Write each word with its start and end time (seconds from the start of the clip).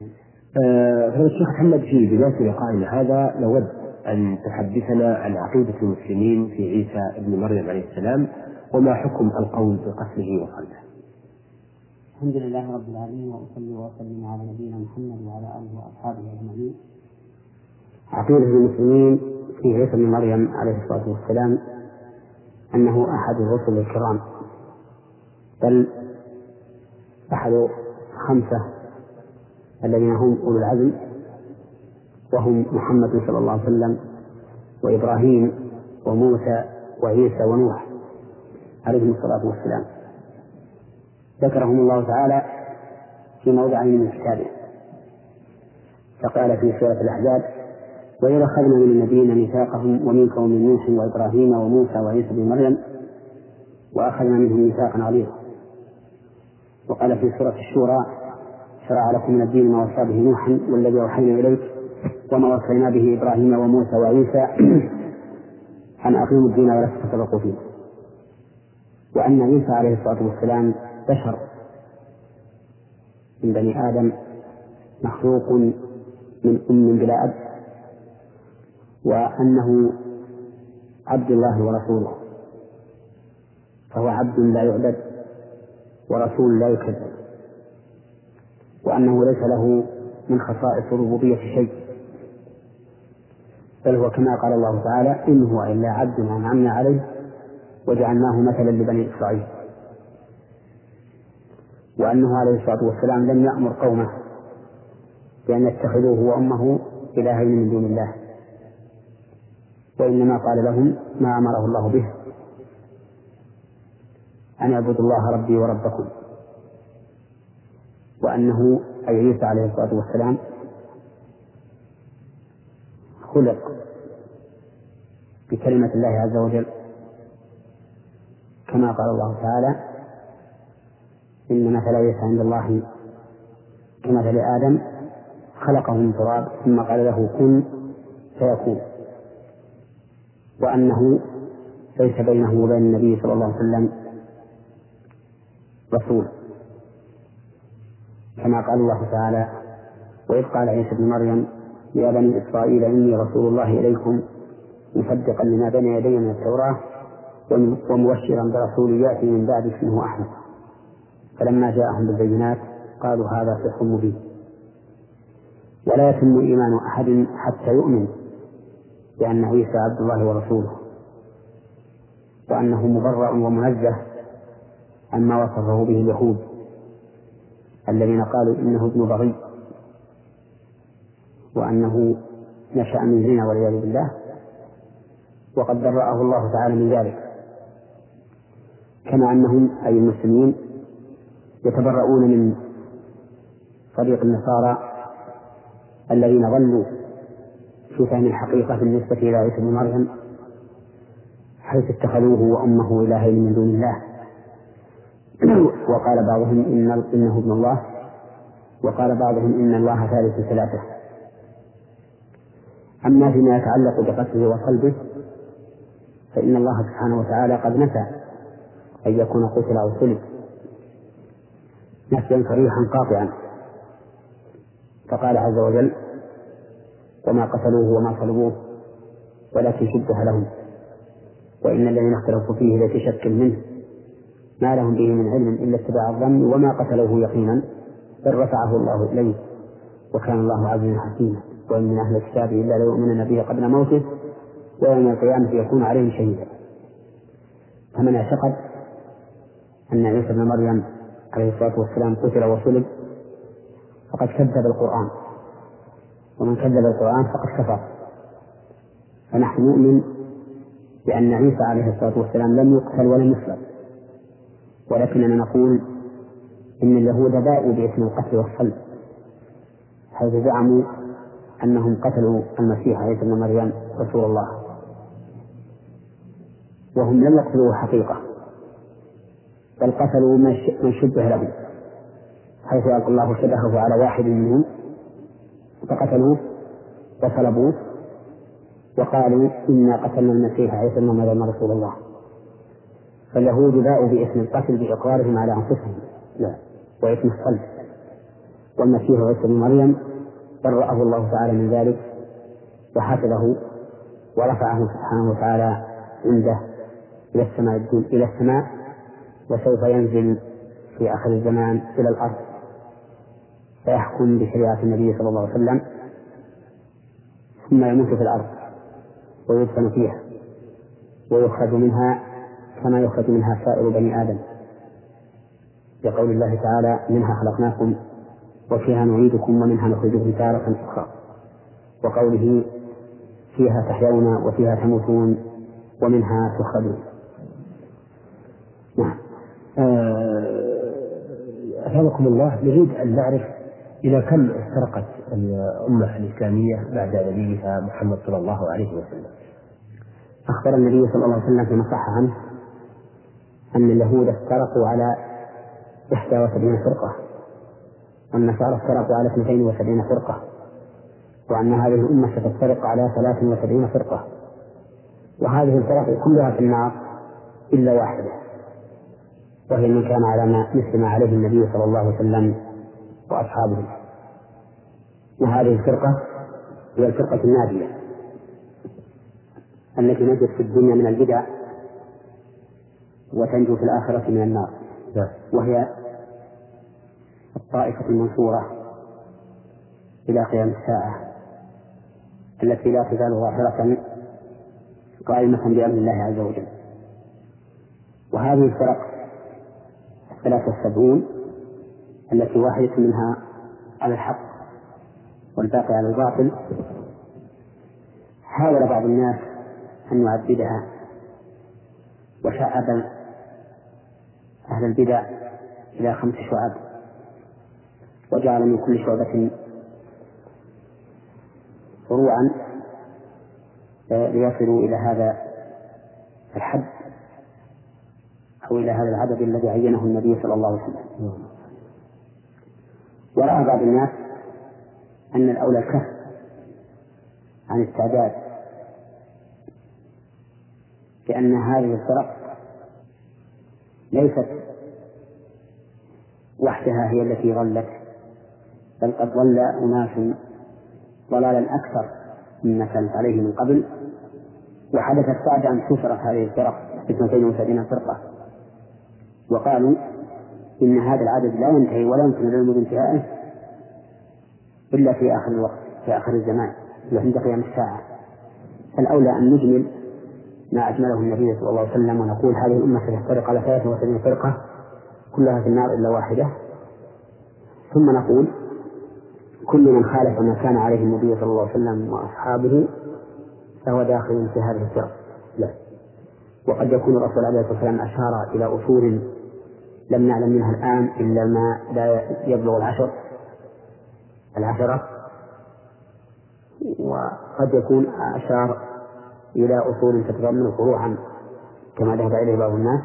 فضيلة 0.00 1.26
الشيخ 1.26 1.48
محمد 1.48 1.80
في 1.80 2.06
بداية 2.16 2.50
لقائنا 2.50 3.00
هذا 3.00 3.40
نود 3.40 3.68
أن 4.06 4.38
تحدثنا 4.46 5.14
عن 5.14 5.36
عقيدة 5.36 5.74
المسلمين 5.82 6.48
في 6.48 6.62
عيسى 6.70 7.18
ابن 7.18 7.40
مريم 7.40 7.68
عليه 7.68 7.90
السلام 7.90 8.28
وما 8.74 8.94
حكم 8.94 9.28
القول 9.28 9.76
بقتله 9.76 10.42
وصلبه. 10.42 10.76
الحمد 12.16 12.36
لله 12.36 12.74
رب 12.74 12.88
العالمين 12.88 13.28
وأصلي 13.28 13.72
وأسلم 13.72 14.24
على 14.26 14.42
نبينا 14.52 14.76
محمد 14.78 15.26
وعلى 15.26 15.46
آله 15.46 15.76
وأصحابه 15.76 16.32
أجمعين. 16.32 16.74
عقيدة 18.12 18.38
المسلمين 18.46 19.20
في 19.62 19.74
عيسى 19.74 19.92
ابن 19.92 20.10
مريم 20.10 20.48
عليه 20.54 20.82
الصلاة 20.84 21.08
والسلام 21.08 21.58
أنه 22.74 23.14
أحد 23.14 23.34
الرسل 23.40 23.78
الكرام 23.78 24.20
بل 25.62 25.86
أحد 27.32 27.52
خمسة 28.28 28.75
الذين 29.86 30.16
هم 30.16 30.38
أولو 30.44 30.58
العزم 30.58 30.92
وهم 32.32 32.66
محمد 32.72 33.10
صلى 33.26 33.38
الله 33.38 33.52
عليه 33.52 33.62
وسلم 33.62 33.98
وإبراهيم 34.84 35.52
وموسى 36.06 36.64
وعيسى 37.02 37.44
ونوح 37.44 37.86
عليهم 38.86 39.10
الصلاة 39.10 39.46
والسلام. 39.46 39.84
ذكرهم 41.42 41.80
الله 41.80 42.06
تعالى 42.06 42.42
في 43.44 43.52
موضعين 43.52 44.00
من 44.00 44.10
كتابه. 44.10 44.46
فقال 46.22 46.56
في 46.56 46.78
سورة 46.80 47.00
الأحزاب 47.00 47.42
وإذا 48.22 48.44
أخذنا 48.44 48.76
من 48.76 48.82
النبيين 48.82 49.34
ميثاقهم 49.34 50.08
ومن 50.08 50.66
نوح 50.66 50.88
وإبراهيم 50.88 51.52
وموسى 51.52 51.98
وعيسى 51.98 52.28
بن 52.28 52.48
مريم 52.48 52.78
وأخذنا 53.94 54.38
منهم 54.38 54.60
ميثاقا 54.60 54.98
غليظا 54.98 55.36
وقال 56.88 57.18
في 57.18 57.32
سورة 57.38 57.54
الشورى 57.58 58.06
شرع 58.88 59.10
لكم 59.10 59.32
من 59.32 59.42
الدين 59.42 59.72
ما 59.72 59.82
وصى 59.84 60.04
به 60.04 60.14
نوحا 60.14 60.60
والذي 60.70 61.00
أوحينا 61.00 61.40
إليك 61.40 61.60
وما 62.32 62.56
وصينا 62.56 62.90
به 62.90 63.18
إبراهيم 63.18 63.58
وموسى 63.58 63.96
وعيسى 63.96 64.44
أن 66.06 66.14
أقيموا 66.14 66.48
الدين 66.48 66.70
ولا 66.70 66.86
تتفرقوا 66.86 67.38
فيه. 67.38 67.54
وأن 69.16 69.42
عيسى 69.42 69.72
عليه 69.72 69.98
الصلاة 69.98 70.26
والسلام 70.26 70.74
بشر 71.08 71.38
من 73.44 73.52
بني 73.52 73.88
آدم 73.88 74.12
مخلوق 75.04 75.52
من 76.44 76.60
أم 76.70 76.98
بلا 76.98 77.24
أب 77.24 77.34
وأنه 79.04 79.92
عبد 81.06 81.30
الله 81.30 81.62
ورسوله. 81.62 82.14
فهو 83.90 84.08
عبد 84.08 84.38
لا 84.38 84.62
يعبد 84.62 84.96
ورسول 86.10 86.60
لا 86.60 86.68
يكذب. 86.68 87.15
وأنه 88.86 89.24
ليس 89.24 89.38
له 89.38 89.84
من 90.28 90.40
خصائص 90.40 90.92
الربوبية 90.92 91.36
شيء. 91.36 91.72
بل 93.84 93.96
هو 93.96 94.10
كما 94.10 94.36
قال 94.42 94.52
الله 94.52 94.82
تعالى 94.84 95.24
إن 95.28 95.42
هو 95.42 95.62
إلا 95.62 95.88
عبد 95.90 96.20
أنعمنا 96.20 96.72
عليه 96.72 97.06
وجعلناه 97.88 98.40
مثلا 98.40 98.70
لبني 98.70 99.16
إسرائيل. 99.16 99.46
وأنه 101.98 102.38
عليه 102.38 102.60
الصلاة 102.60 102.84
والسلام 102.84 103.30
لم 103.30 103.44
يأمر 103.44 103.72
قومه 103.72 104.10
بأن 105.48 105.66
يتخذوه 105.66 106.20
وأمه 106.20 106.78
إلهين 107.18 107.48
من 107.48 107.70
دون 107.70 107.84
الله. 107.84 108.14
وإنما 110.00 110.38
قال 110.38 110.64
لهم 110.64 110.96
ما 111.20 111.38
أمره 111.38 111.64
الله 111.64 111.88
به 111.88 112.04
أن 114.60 114.72
اعبدوا 114.72 115.00
الله 115.00 115.30
ربي 115.30 115.56
وربكم. 115.56 116.04
وأنه 118.22 118.80
أي 119.08 119.14
عيسى 119.14 119.44
عليه 119.44 119.64
الصلاة 119.64 119.94
والسلام 119.94 120.38
خلق 123.34 123.72
بكلمة 125.50 125.94
الله 125.94 126.08
عز 126.08 126.36
وجل. 126.36 126.66
كما 128.68 128.92
قال 128.92 129.10
الله 129.10 129.34
تعالى 129.42 129.76
إن 131.50 131.72
مثل 131.72 131.94
عيسى 131.94 132.18
عند 132.18 132.40
الله 132.40 132.82
كمثل 134.04 134.38
آدم 134.38 134.78
خلقه 135.60 135.92
من 135.94 136.12
تراب 136.12 136.48
ثم 136.64 136.80
قال 136.80 137.04
له 137.04 137.28
كن 137.38 137.64
فيكون 138.38 138.80
وأنه 140.60 141.20
ليس 142.00 142.20
بينه 142.20 142.64
وبين 142.64 142.76
النبي 142.76 143.20
صلى 143.22 143.32
الله 143.32 143.44
عليه 143.46 143.56
وسلم 143.56 143.92
رسول. 145.94 146.28
كما 148.42 148.60
قال 148.60 148.80
الله 148.80 149.10
تعالى 149.10 149.48
وإذ 150.30 150.44
قال 150.44 150.68
عيسى 150.68 150.90
ابن 150.90 151.08
مريم 151.08 151.46
يا 151.94 152.10
بني 152.10 152.42
إسرائيل 152.42 152.84
إني 152.84 153.16
رسول 153.16 153.46
الله 153.48 153.80
إليكم 153.80 154.22
مصدقا 154.96 155.44
لما 155.44 155.68
بين 155.68 155.86
يدي 155.86 156.18
من 156.18 156.30
التوراة 156.30 156.76
ومبشرا 157.90 158.52
برسول 158.52 159.00
يأتي 159.00 159.26
من 159.26 159.46
بعد 159.46 159.66
اسمه 159.66 160.04
أحمد. 160.04 160.26
فلما 161.38 161.70
جاءهم 161.70 162.06
بالبينات 162.06 162.58
قالوا 163.00 163.28
هذا 163.28 163.58
سحر 163.64 163.84
مبين. 163.84 164.16
ولا 165.86 166.10
يتم 166.10 166.38
إيمان 166.40 166.78
أحد 166.86 167.26
حتى 167.36 167.70
يؤمن 167.70 168.08
بأن 169.18 169.44
عيسى 169.44 169.78
عبد 169.78 170.00
الله 170.00 170.26
ورسوله 170.28 170.70
وأنه 172.50 172.86
مبرأ 172.86 173.30
ومنزه 173.30 173.96
عما 175.12 175.44
وصفه 175.44 175.84
به 175.84 176.00
اليهود. 176.00 176.45
الذين 177.88 178.24
قالوا 178.24 178.54
إنه 178.54 178.86
ابن 178.86 179.06
بغي 179.08 179.34
وأنه 181.56 182.16
نشأ 182.76 183.00
من 183.00 183.22
زنا 183.22 183.46
والعياذ 183.48 183.80
بالله 183.80 184.10
وقد 185.56 185.80
برأه 185.80 186.20
الله 186.22 186.52
تعالى 186.52 186.74
من 186.74 186.92
ذلك. 186.92 187.18
كما 189.10 189.32
أنهم 189.32 189.70
أي 189.86 189.98
المسلمين 189.98 190.54
يتبرؤون 191.64 192.30
من 192.30 192.54
طريق 193.96 194.20
النصارى 194.22 194.78
الذين 196.10 196.50
ظلوا 196.50 196.84
في 197.96 198.06
فهم 198.06 198.26
الحقيقة 198.26 198.76
بالنسبة 198.76 199.16
إلى 199.16 199.36
عيسى 199.36 199.56
بن 199.56 199.72
مريم 199.72 200.08
حيث 201.60 201.90
اتخذوه 201.90 202.42
وأمه 202.42 203.02
إلهين 203.02 203.44
من 203.44 203.54
دون 203.54 203.68
الله. 203.68 204.02
وقال 205.90 206.26
بعضهم 206.26 206.64
إن 206.64 207.04
إنه 207.14 207.38
ابن 207.38 207.52
الله. 207.52 207.82
وقال 208.82 209.18
بعضهم 209.18 209.54
إن 209.54 209.74
الله 209.74 210.06
ثالث 210.06 210.48
ثلاثة. 210.48 210.80
أما 213.06 213.32
فيما 213.32 213.56
يتعلق 213.56 214.00
بقتله 214.00 214.48
وصلبه 214.48 214.94
فإن 216.34 216.56
الله 216.56 216.82
سبحانه 216.82 217.20
وتعالى 217.20 217.56
قد 217.56 217.76
نفى 217.76 218.06
أن 219.06 219.12
يكون 219.18 219.48
قتل 219.48 219.76
أو 219.76 220.00
صلب 220.00 220.18
نفيا 222.12 222.44
صريحا 222.48 222.88
قاطعا. 222.92 223.32
فقال 225.10 225.36
عز 225.36 225.58
وجل 225.58 225.92
وما 227.28 227.46
قتلوه 227.46 227.98
وما 227.98 228.16
صلبوه 228.20 228.52
ولكن 229.56 229.86
شبه 229.86 230.24
لهم. 230.24 230.46
وإن 231.64 231.88
الذين 231.88 232.14
اختلفوا 232.14 232.54
فيه 232.54 232.86
لفي 232.86 233.00
شك 233.00 233.26
منه 233.26 233.56
ما 234.62 234.76
لهم 234.76 234.94
به 234.94 235.14
من 235.14 235.28
علم 235.28 235.54
إلا 235.54 235.76
اتباع 235.76 236.10
الظن 236.10 236.44
وما 236.44 236.72
قتلوه 236.72 237.20
يقينا 237.20 237.62
بل 238.24 238.34
رفعه 238.34 238.76
الله 238.76 239.12
إليه. 239.12 239.34
وكان 240.14 240.40
الله 240.40 240.68
عزيزا 240.68 241.00
حكيما. 241.00 241.40
وإن 241.70 241.82
من 241.82 241.98
أهل 241.98 242.16
الكتاب 242.16 242.52
إلا 242.52 242.78
ليؤمنن 242.78 243.24
به 243.24 243.42
قبل 243.42 243.68
موته 243.68 244.02
ويوم 244.82 245.10
القيامة 245.10 245.50
يكون 245.50 245.82
عليهم 245.82 246.10
شهيدا. 246.10 246.46
فمن 247.94 248.16
اعتقد 248.16 248.54
أن 249.92 250.06
عيسى 250.06 250.30
ابن 250.30 250.48
مريم 250.48 250.84
عليه 251.32 251.54
الصلاة 251.54 251.78
والسلام 251.80 252.14
قتل 252.14 252.44
وصلب 252.44 252.84
فقد 254.12 254.28
كذب 254.28 254.66
القرآن. 254.66 255.08
ومن 256.40 256.56
كذب 256.56 256.86
القرآن 256.86 257.24
فقد 257.24 257.48
كفر. 257.58 257.80
فنحن 259.32 259.62
نؤمن 259.62 260.02
بأن 261.06 261.32
عيسى 261.32 261.62
عليه 261.62 261.94
الصلاة 261.94 262.18
والسلام 262.18 262.56
لم 262.56 262.74
يقتل 262.74 263.06
ولم 263.06 263.32
يصلب 263.32 263.58
ولكننا 264.90 265.36
نقول 265.36 265.80
إن 266.82 266.96
اليهود 266.96 267.30
باءوا 267.30 267.72
باسم 267.72 268.02
القتل 268.02 268.36
والصلب 268.36 268.74
حيث 270.12 270.32
زعموا 270.44 270.82
أنهم 271.64 271.96
قتلوا 272.04 272.42
المسيح 272.60 273.00
عيسى 273.00 273.20
ابن 273.20 273.40
مريم 273.40 273.72
رسول 273.98 274.24
الله. 274.24 274.48
وهم 276.96 277.24
لم 277.24 277.38
يقتلوه 277.38 277.74
حقيقة 277.74 278.16
بل 279.80 279.90
قتلوا 279.92 280.36
من 280.82 280.92
شبه 281.00 281.28
له 281.28 281.52
حيث 282.64 282.86
ألقى 282.86 283.08
الله 283.08 283.34
شبهه 283.42 283.78
على 283.78 283.94
واحد 283.94 284.24
منهم 284.24 284.64
فقتلوه 285.88 286.38
وصلبوه 287.22 287.74
وقالوا 288.98 289.50
إنا 289.68 290.04
قتلنا 290.04 290.32
المسيح 290.32 290.74
عيسى 290.74 290.98
ابن 290.98 291.06
مريم 291.06 291.42
رسول 291.42 291.70
الله. 291.70 291.92
فاليهود 293.34 293.72
باءوا 293.72 294.08
باسم 294.08 294.40
القتل 294.40 294.76
بإقرارهم 294.76 295.38
على 295.38 295.52
أنفسهم. 295.52 295.94
لا 296.38 296.54
واسم 297.02 297.28
الصلب. 297.28 297.60
والمسيح 298.78 299.20
عيسى 299.20 299.42
بن 299.42 299.60
مريم 299.60 299.96
برأه 300.64 301.02
الله 301.02 301.30
تعالى 301.30 301.52
من 301.52 301.70
ذلك 301.70 301.98
وحفظه 302.96 303.56
ورفعه 304.36 304.88
سبحانه 304.88 305.30
وتعالى 305.30 305.86
عنده 306.24 306.60
إلى 307.34 307.42
السماء 307.42 307.76
إلى 307.92 308.24
السماء 308.24 308.66
وسوف 309.50 309.82
ينزل 309.82 310.38
في 310.98 311.14
آخر 311.14 311.30
الزمان 311.30 311.80
إلى 311.98 312.08
الأرض. 312.08 312.36
فيحكم 313.84 314.38
بشريعة 314.38 314.82
النبي 314.82 315.18
صلى 315.18 315.28
الله 315.28 315.40
عليه 315.40 315.54
وسلم. 315.54 315.80
ثم 317.70 317.84
يموت 317.84 318.06
في 318.06 318.22
الأرض 318.22 318.46
ويدفن 319.48 319.90
فيها 319.90 320.20
ويخرج 321.30 321.74
منها 321.74 322.22
كما 322.82 323.00
يخرج 323.00 323.30
منها 323.30 323.60
سائر 323.64 323.88
بني 323.88 324.22
آدم. 324.22 324.38
لقول 326.04 326.30
الله 326.30 326.60
تعالى 326.62 327.00
منها 327.10 327.34
خلقناكم 327.40 327.94
وفيها 328.70 329.04
نعيدكم 329.04 329.62
ومنها 329.62 329.88
نخرجكم 329.88 330.32
تارة 330.32 330.76
أخرى. 330.84 331.06
وقوله 332.04 332.64
فيها 333.56 333.84
تحيون 333.88 334.36
وفيها 334.46 334.74
تموتون 334.74 335.38
ومنها 336.02 336.58
تخرجون. 336.58 336.98
نعم. 338.98 339.14
آه، 339.78 340.66
أثابكم 341.86 342.26
الله 342.26 342.60
نريد 342.62 342.90
أن 342.90 343.16
نعرف 343.16 343.42
إلى 344.04 344.22
كم 344.22 344.50
افترقت 344.50 345.04
الأمة 345.32 346.16
الإسلامية 346.16 346.76
بعد 346.94 347.16
نبيها 347.16 347.80
محمد 347.80 348.18
صلى 348.26 348.36
الله 348.36 348.70
عليه 348.72 348.88
وسلم. 348.88 349.30
أخبر 350.48 350.74
النبي 350.74 351.12
صلى 351.12 351.24
الله 351.24 351.34
عليه 351.34 351.44
وسلم 351.44 351.64
فيما 351.64 351.84
صح 351.84 352.08
عنه 352.16 352.34
أن 353.76 353.90
اليهود 353.90 354.28
افترقوا 354.28 354.88
على 354.88 355.16
71 356.12 356.78
فرقة 356.84 357.16
والنصارى 358.34 358.76
افترقوا 358.76 359.16
على 359.16 359.28
72 359.28 360.02
فرقة 360.02 360.42
وأن 361.50 361.74
هذه 361.74 361.94
الأمة 361.94 362.30
ستفترق 362.36 362.86
على 362.86 363.12
73 363.16 363.86
فرقة. 363.88 364.24
وهذه 365.42 365.78
الفرق 365.78 366.24
كلها 366.24 366.50
في 366.50 366.58
النار 366.58 366.92
إلا 367.72 367.92
واحدة 367.92 368.30
وهي 369.70 369.88
من 369.88 370.02
كان 370.08 370.24
على 370.24 370.52
ما 370.52 370.66
مثل 370.74 370.98
ما 370.98 371.08
عليه 371.08 371.26
النبي 371.26 371.72
صلى 371.72 371.84
الله 371.84 371.98
عليه 371.98 372.14
وسلم 372.14 372.54
وأصحابه. 373.30 373.86
وهذه 375.40 375.72
الفرقة 375.72 376.22
هي 376.96 377.06
الفرقة 377.06 377.40
الناجية 377.44 377.86
التي 379.98 380.24
نجت 380.24 380.50
في 380.56 380.62
الدنيا 380.62 380.94
من 380.94 381.06
البدع 381.06 381.42
وتنجو 383.36 383.76
في 383.76 383.82
الآخرة 383.82 384.30
من 384.30 384.42
النار 384.42 384.70
نعم. 385.16 385.28
وهي 385.52 385.88
الطائفة 387.56 388.06
المنصورة 388.08 388.70
إلى 390.28 390.44
قيام 390.44 390.68
الساعة 390.68 391.20
التي 392.62 392.92
لا 392.92 393.02
تزال 393.02 393.30
ظاهرة 393.30 393.96
قائمة 395.26 395.64
بأمر 395.64 395.94
الله 395.94 396.12
عز 396.12 396.38
وجل 396.38 396.66
وهذه 398.32 398.64
الفرق 398.64 398.98
الثلاثة 400.38 400.66
والسبعون 400.66 401.26
التي 402.32 402.58
واحدة 402.58 402.96
منها 402.96 403.36
على 404.00 404.14
الحق 404.14 404.40
والباقي 405.56 405.94
على 405.94 406.08
الباطل 406.08 406.52
حاول 408.44 408.88
بعض 408.88 409.04
الناس 409.04 409.36
أن 410.12 410.22
يعددها 410.22 410.86
وشعب 412.44 413.15
أهل 414.76 414.84
البدع 414.84 415.22
إلى 415.92 416.14
خمس 416.14 416.34
شعب 416.34 416.76
وجعل 418.32 418.62
من 418.62 418.78
كل 418.78 418.98
شعبة 418.98 419.50
فروعا 422.08 422.50
ليصلوا 424.10 424.82
إلى 424.82 424.96
هذا 424.96 425.36
الحد 426.56 426.84
أو 428.70 428.78
إلى 428.78 428.90
هذا 428.90 429.08
العدد 429.08 429.42
الذي 429.42 429.68
عينه 429.68 429.98
النبي 430.04 430.42
صلى 430.42 430.54
الله 430.54 430.68
عليه 430.68 430.82
وسلم. 430.82 431.32
ورأى 433.36 433.64
بعض 433.64 433.82
الناس 433.82 434.10
أن 435.34 435.50
الأولى 435.50 435.78
الكف 435.78 436.06
عن 437.68 437.82
التعداد 437.82 438.32
لأن 441.28 441.54
هذه 441.62 441.94
الفرق 441.94 442.56
ليست 444.12 444.65
وحدها 446.60 447.10
هي 447.10 447.22
التي 447.22 447.52
ضلت 447.52 447.86
بل 449.02 449.12
قد 449.12 449.28
ضل 449.32 449.58
أناس 449.58 450.36
ضلالا 451.30 451.58
أكثر 451.58 452.10
مما 452.64 452.86
كانت 452.86 453.16
عليه 453.16 453.40
من 453.40 453.52
قبل. 453.52 453.84
وحدثت 454.94 455.46
بعد 455.46 455.66
أن 455.66 455.80
كثرت 455.80 456.18
هذه 456.18 456.44
الفرق 456.44 456.74
اثنتين 457.10 457.44
وسبعين 457.44 457.84
فرقة. 457.84 458.18
وقالوا 459.50 459.94
إن 460.82 460.98
هذا 460.98 461.20
العدد 461.20 461.54
لا 461.54 461.68
ينتهي 461.68 462.04
ولا 462.04 462.24
يمكن 462.24 462.48
العلم 462.48 462.72
بانتهائه 462.72 463.22
إلا 464.94 465.12
في 465.12 465.36
آخر 465.36 465.48
الوقت 465.48 465.78
في 466.04 466.16
آخر 466.16 466.32
الزمان 466.32 466.72
وعند 467.12 467.38
قيام 467.38 467.60
الساعة. 467.60 468.00
فالأولى 468.96 469.30
أن 469.30 469.54
نجمل 469.54 469.86
ما 470.72 470.88
أجمله 470.88 471.14
النبي 471.20 471.54
صلى 471.60 471.68
الله 471.68 471.80
عليه 471.80 471.90
وسلم 471.90 472.20
ونقول 472.20 472.54
هذه 472.54 472.76
الأمة 472.76 473.00
ستفترق 473.00 473.50
على 473.50 473.60
73 473.60 474.18
فرقة. 474.18 474.56
كلها 475.36 475.60
في 475.60 475.68
النار 475.68 475.94
إلا 475.94 476.08
واحدة. 476.10 476.46
ثم 477.94 478.10
نقول 478.10 478.48
كل 479.66 479.92
من 479.92 480.04
خالف 480.04 480.40
ما 480.40 480.54
كان 480.54 480.76
عليه 480.76 481.02
النبي 481.02 481.34
صلى 481.34 481.42
الله 481.42 481.62
عليه 481.62 481.70
وسلم 481.70 482.12
وأصحابه 482.12 482.88
فهو 483.86 484.02
داخل 484.02 484.48
في 484.54 484.60
هذه 484.60 484.82
الفرق 484.82 485.10
لا. 485.58 485.70
وقد 486.68 486.92
يكون 486.92 487.16
الرسول 487.16 487.44
عليه 487.44 487.60
الصلاة 487.60 487.72
والسلام 487.72 488.00
أشار 488.00 488.54
إلى 488.54 488.64
أصول 488.64 489.20
لم 490.10 490.28
نعلم 490.28 490.48
منها 490.48 490.70
الآن 490.70 491.10
إلا 491.20 491.44
ما 491.44 491.80
لا 491.92 492.20
يبلغ 492.46 492.76
العشر. 492.76 493.10
العشرة. 494.56 495.02
وقد 496.98 497.74
يكون 497.74 498.06
أشار 498.34 498.78
إلى 499.56 499.78
أصول 499.78 500.24
تتضمن 500.28 500.72
فروعا 500.72 501.16
كما 501.98 502.16
ذهب 502.16 502.32
إليه 502.32 502.56
بعض 502.56 502.70
الناس. 502.72 503.00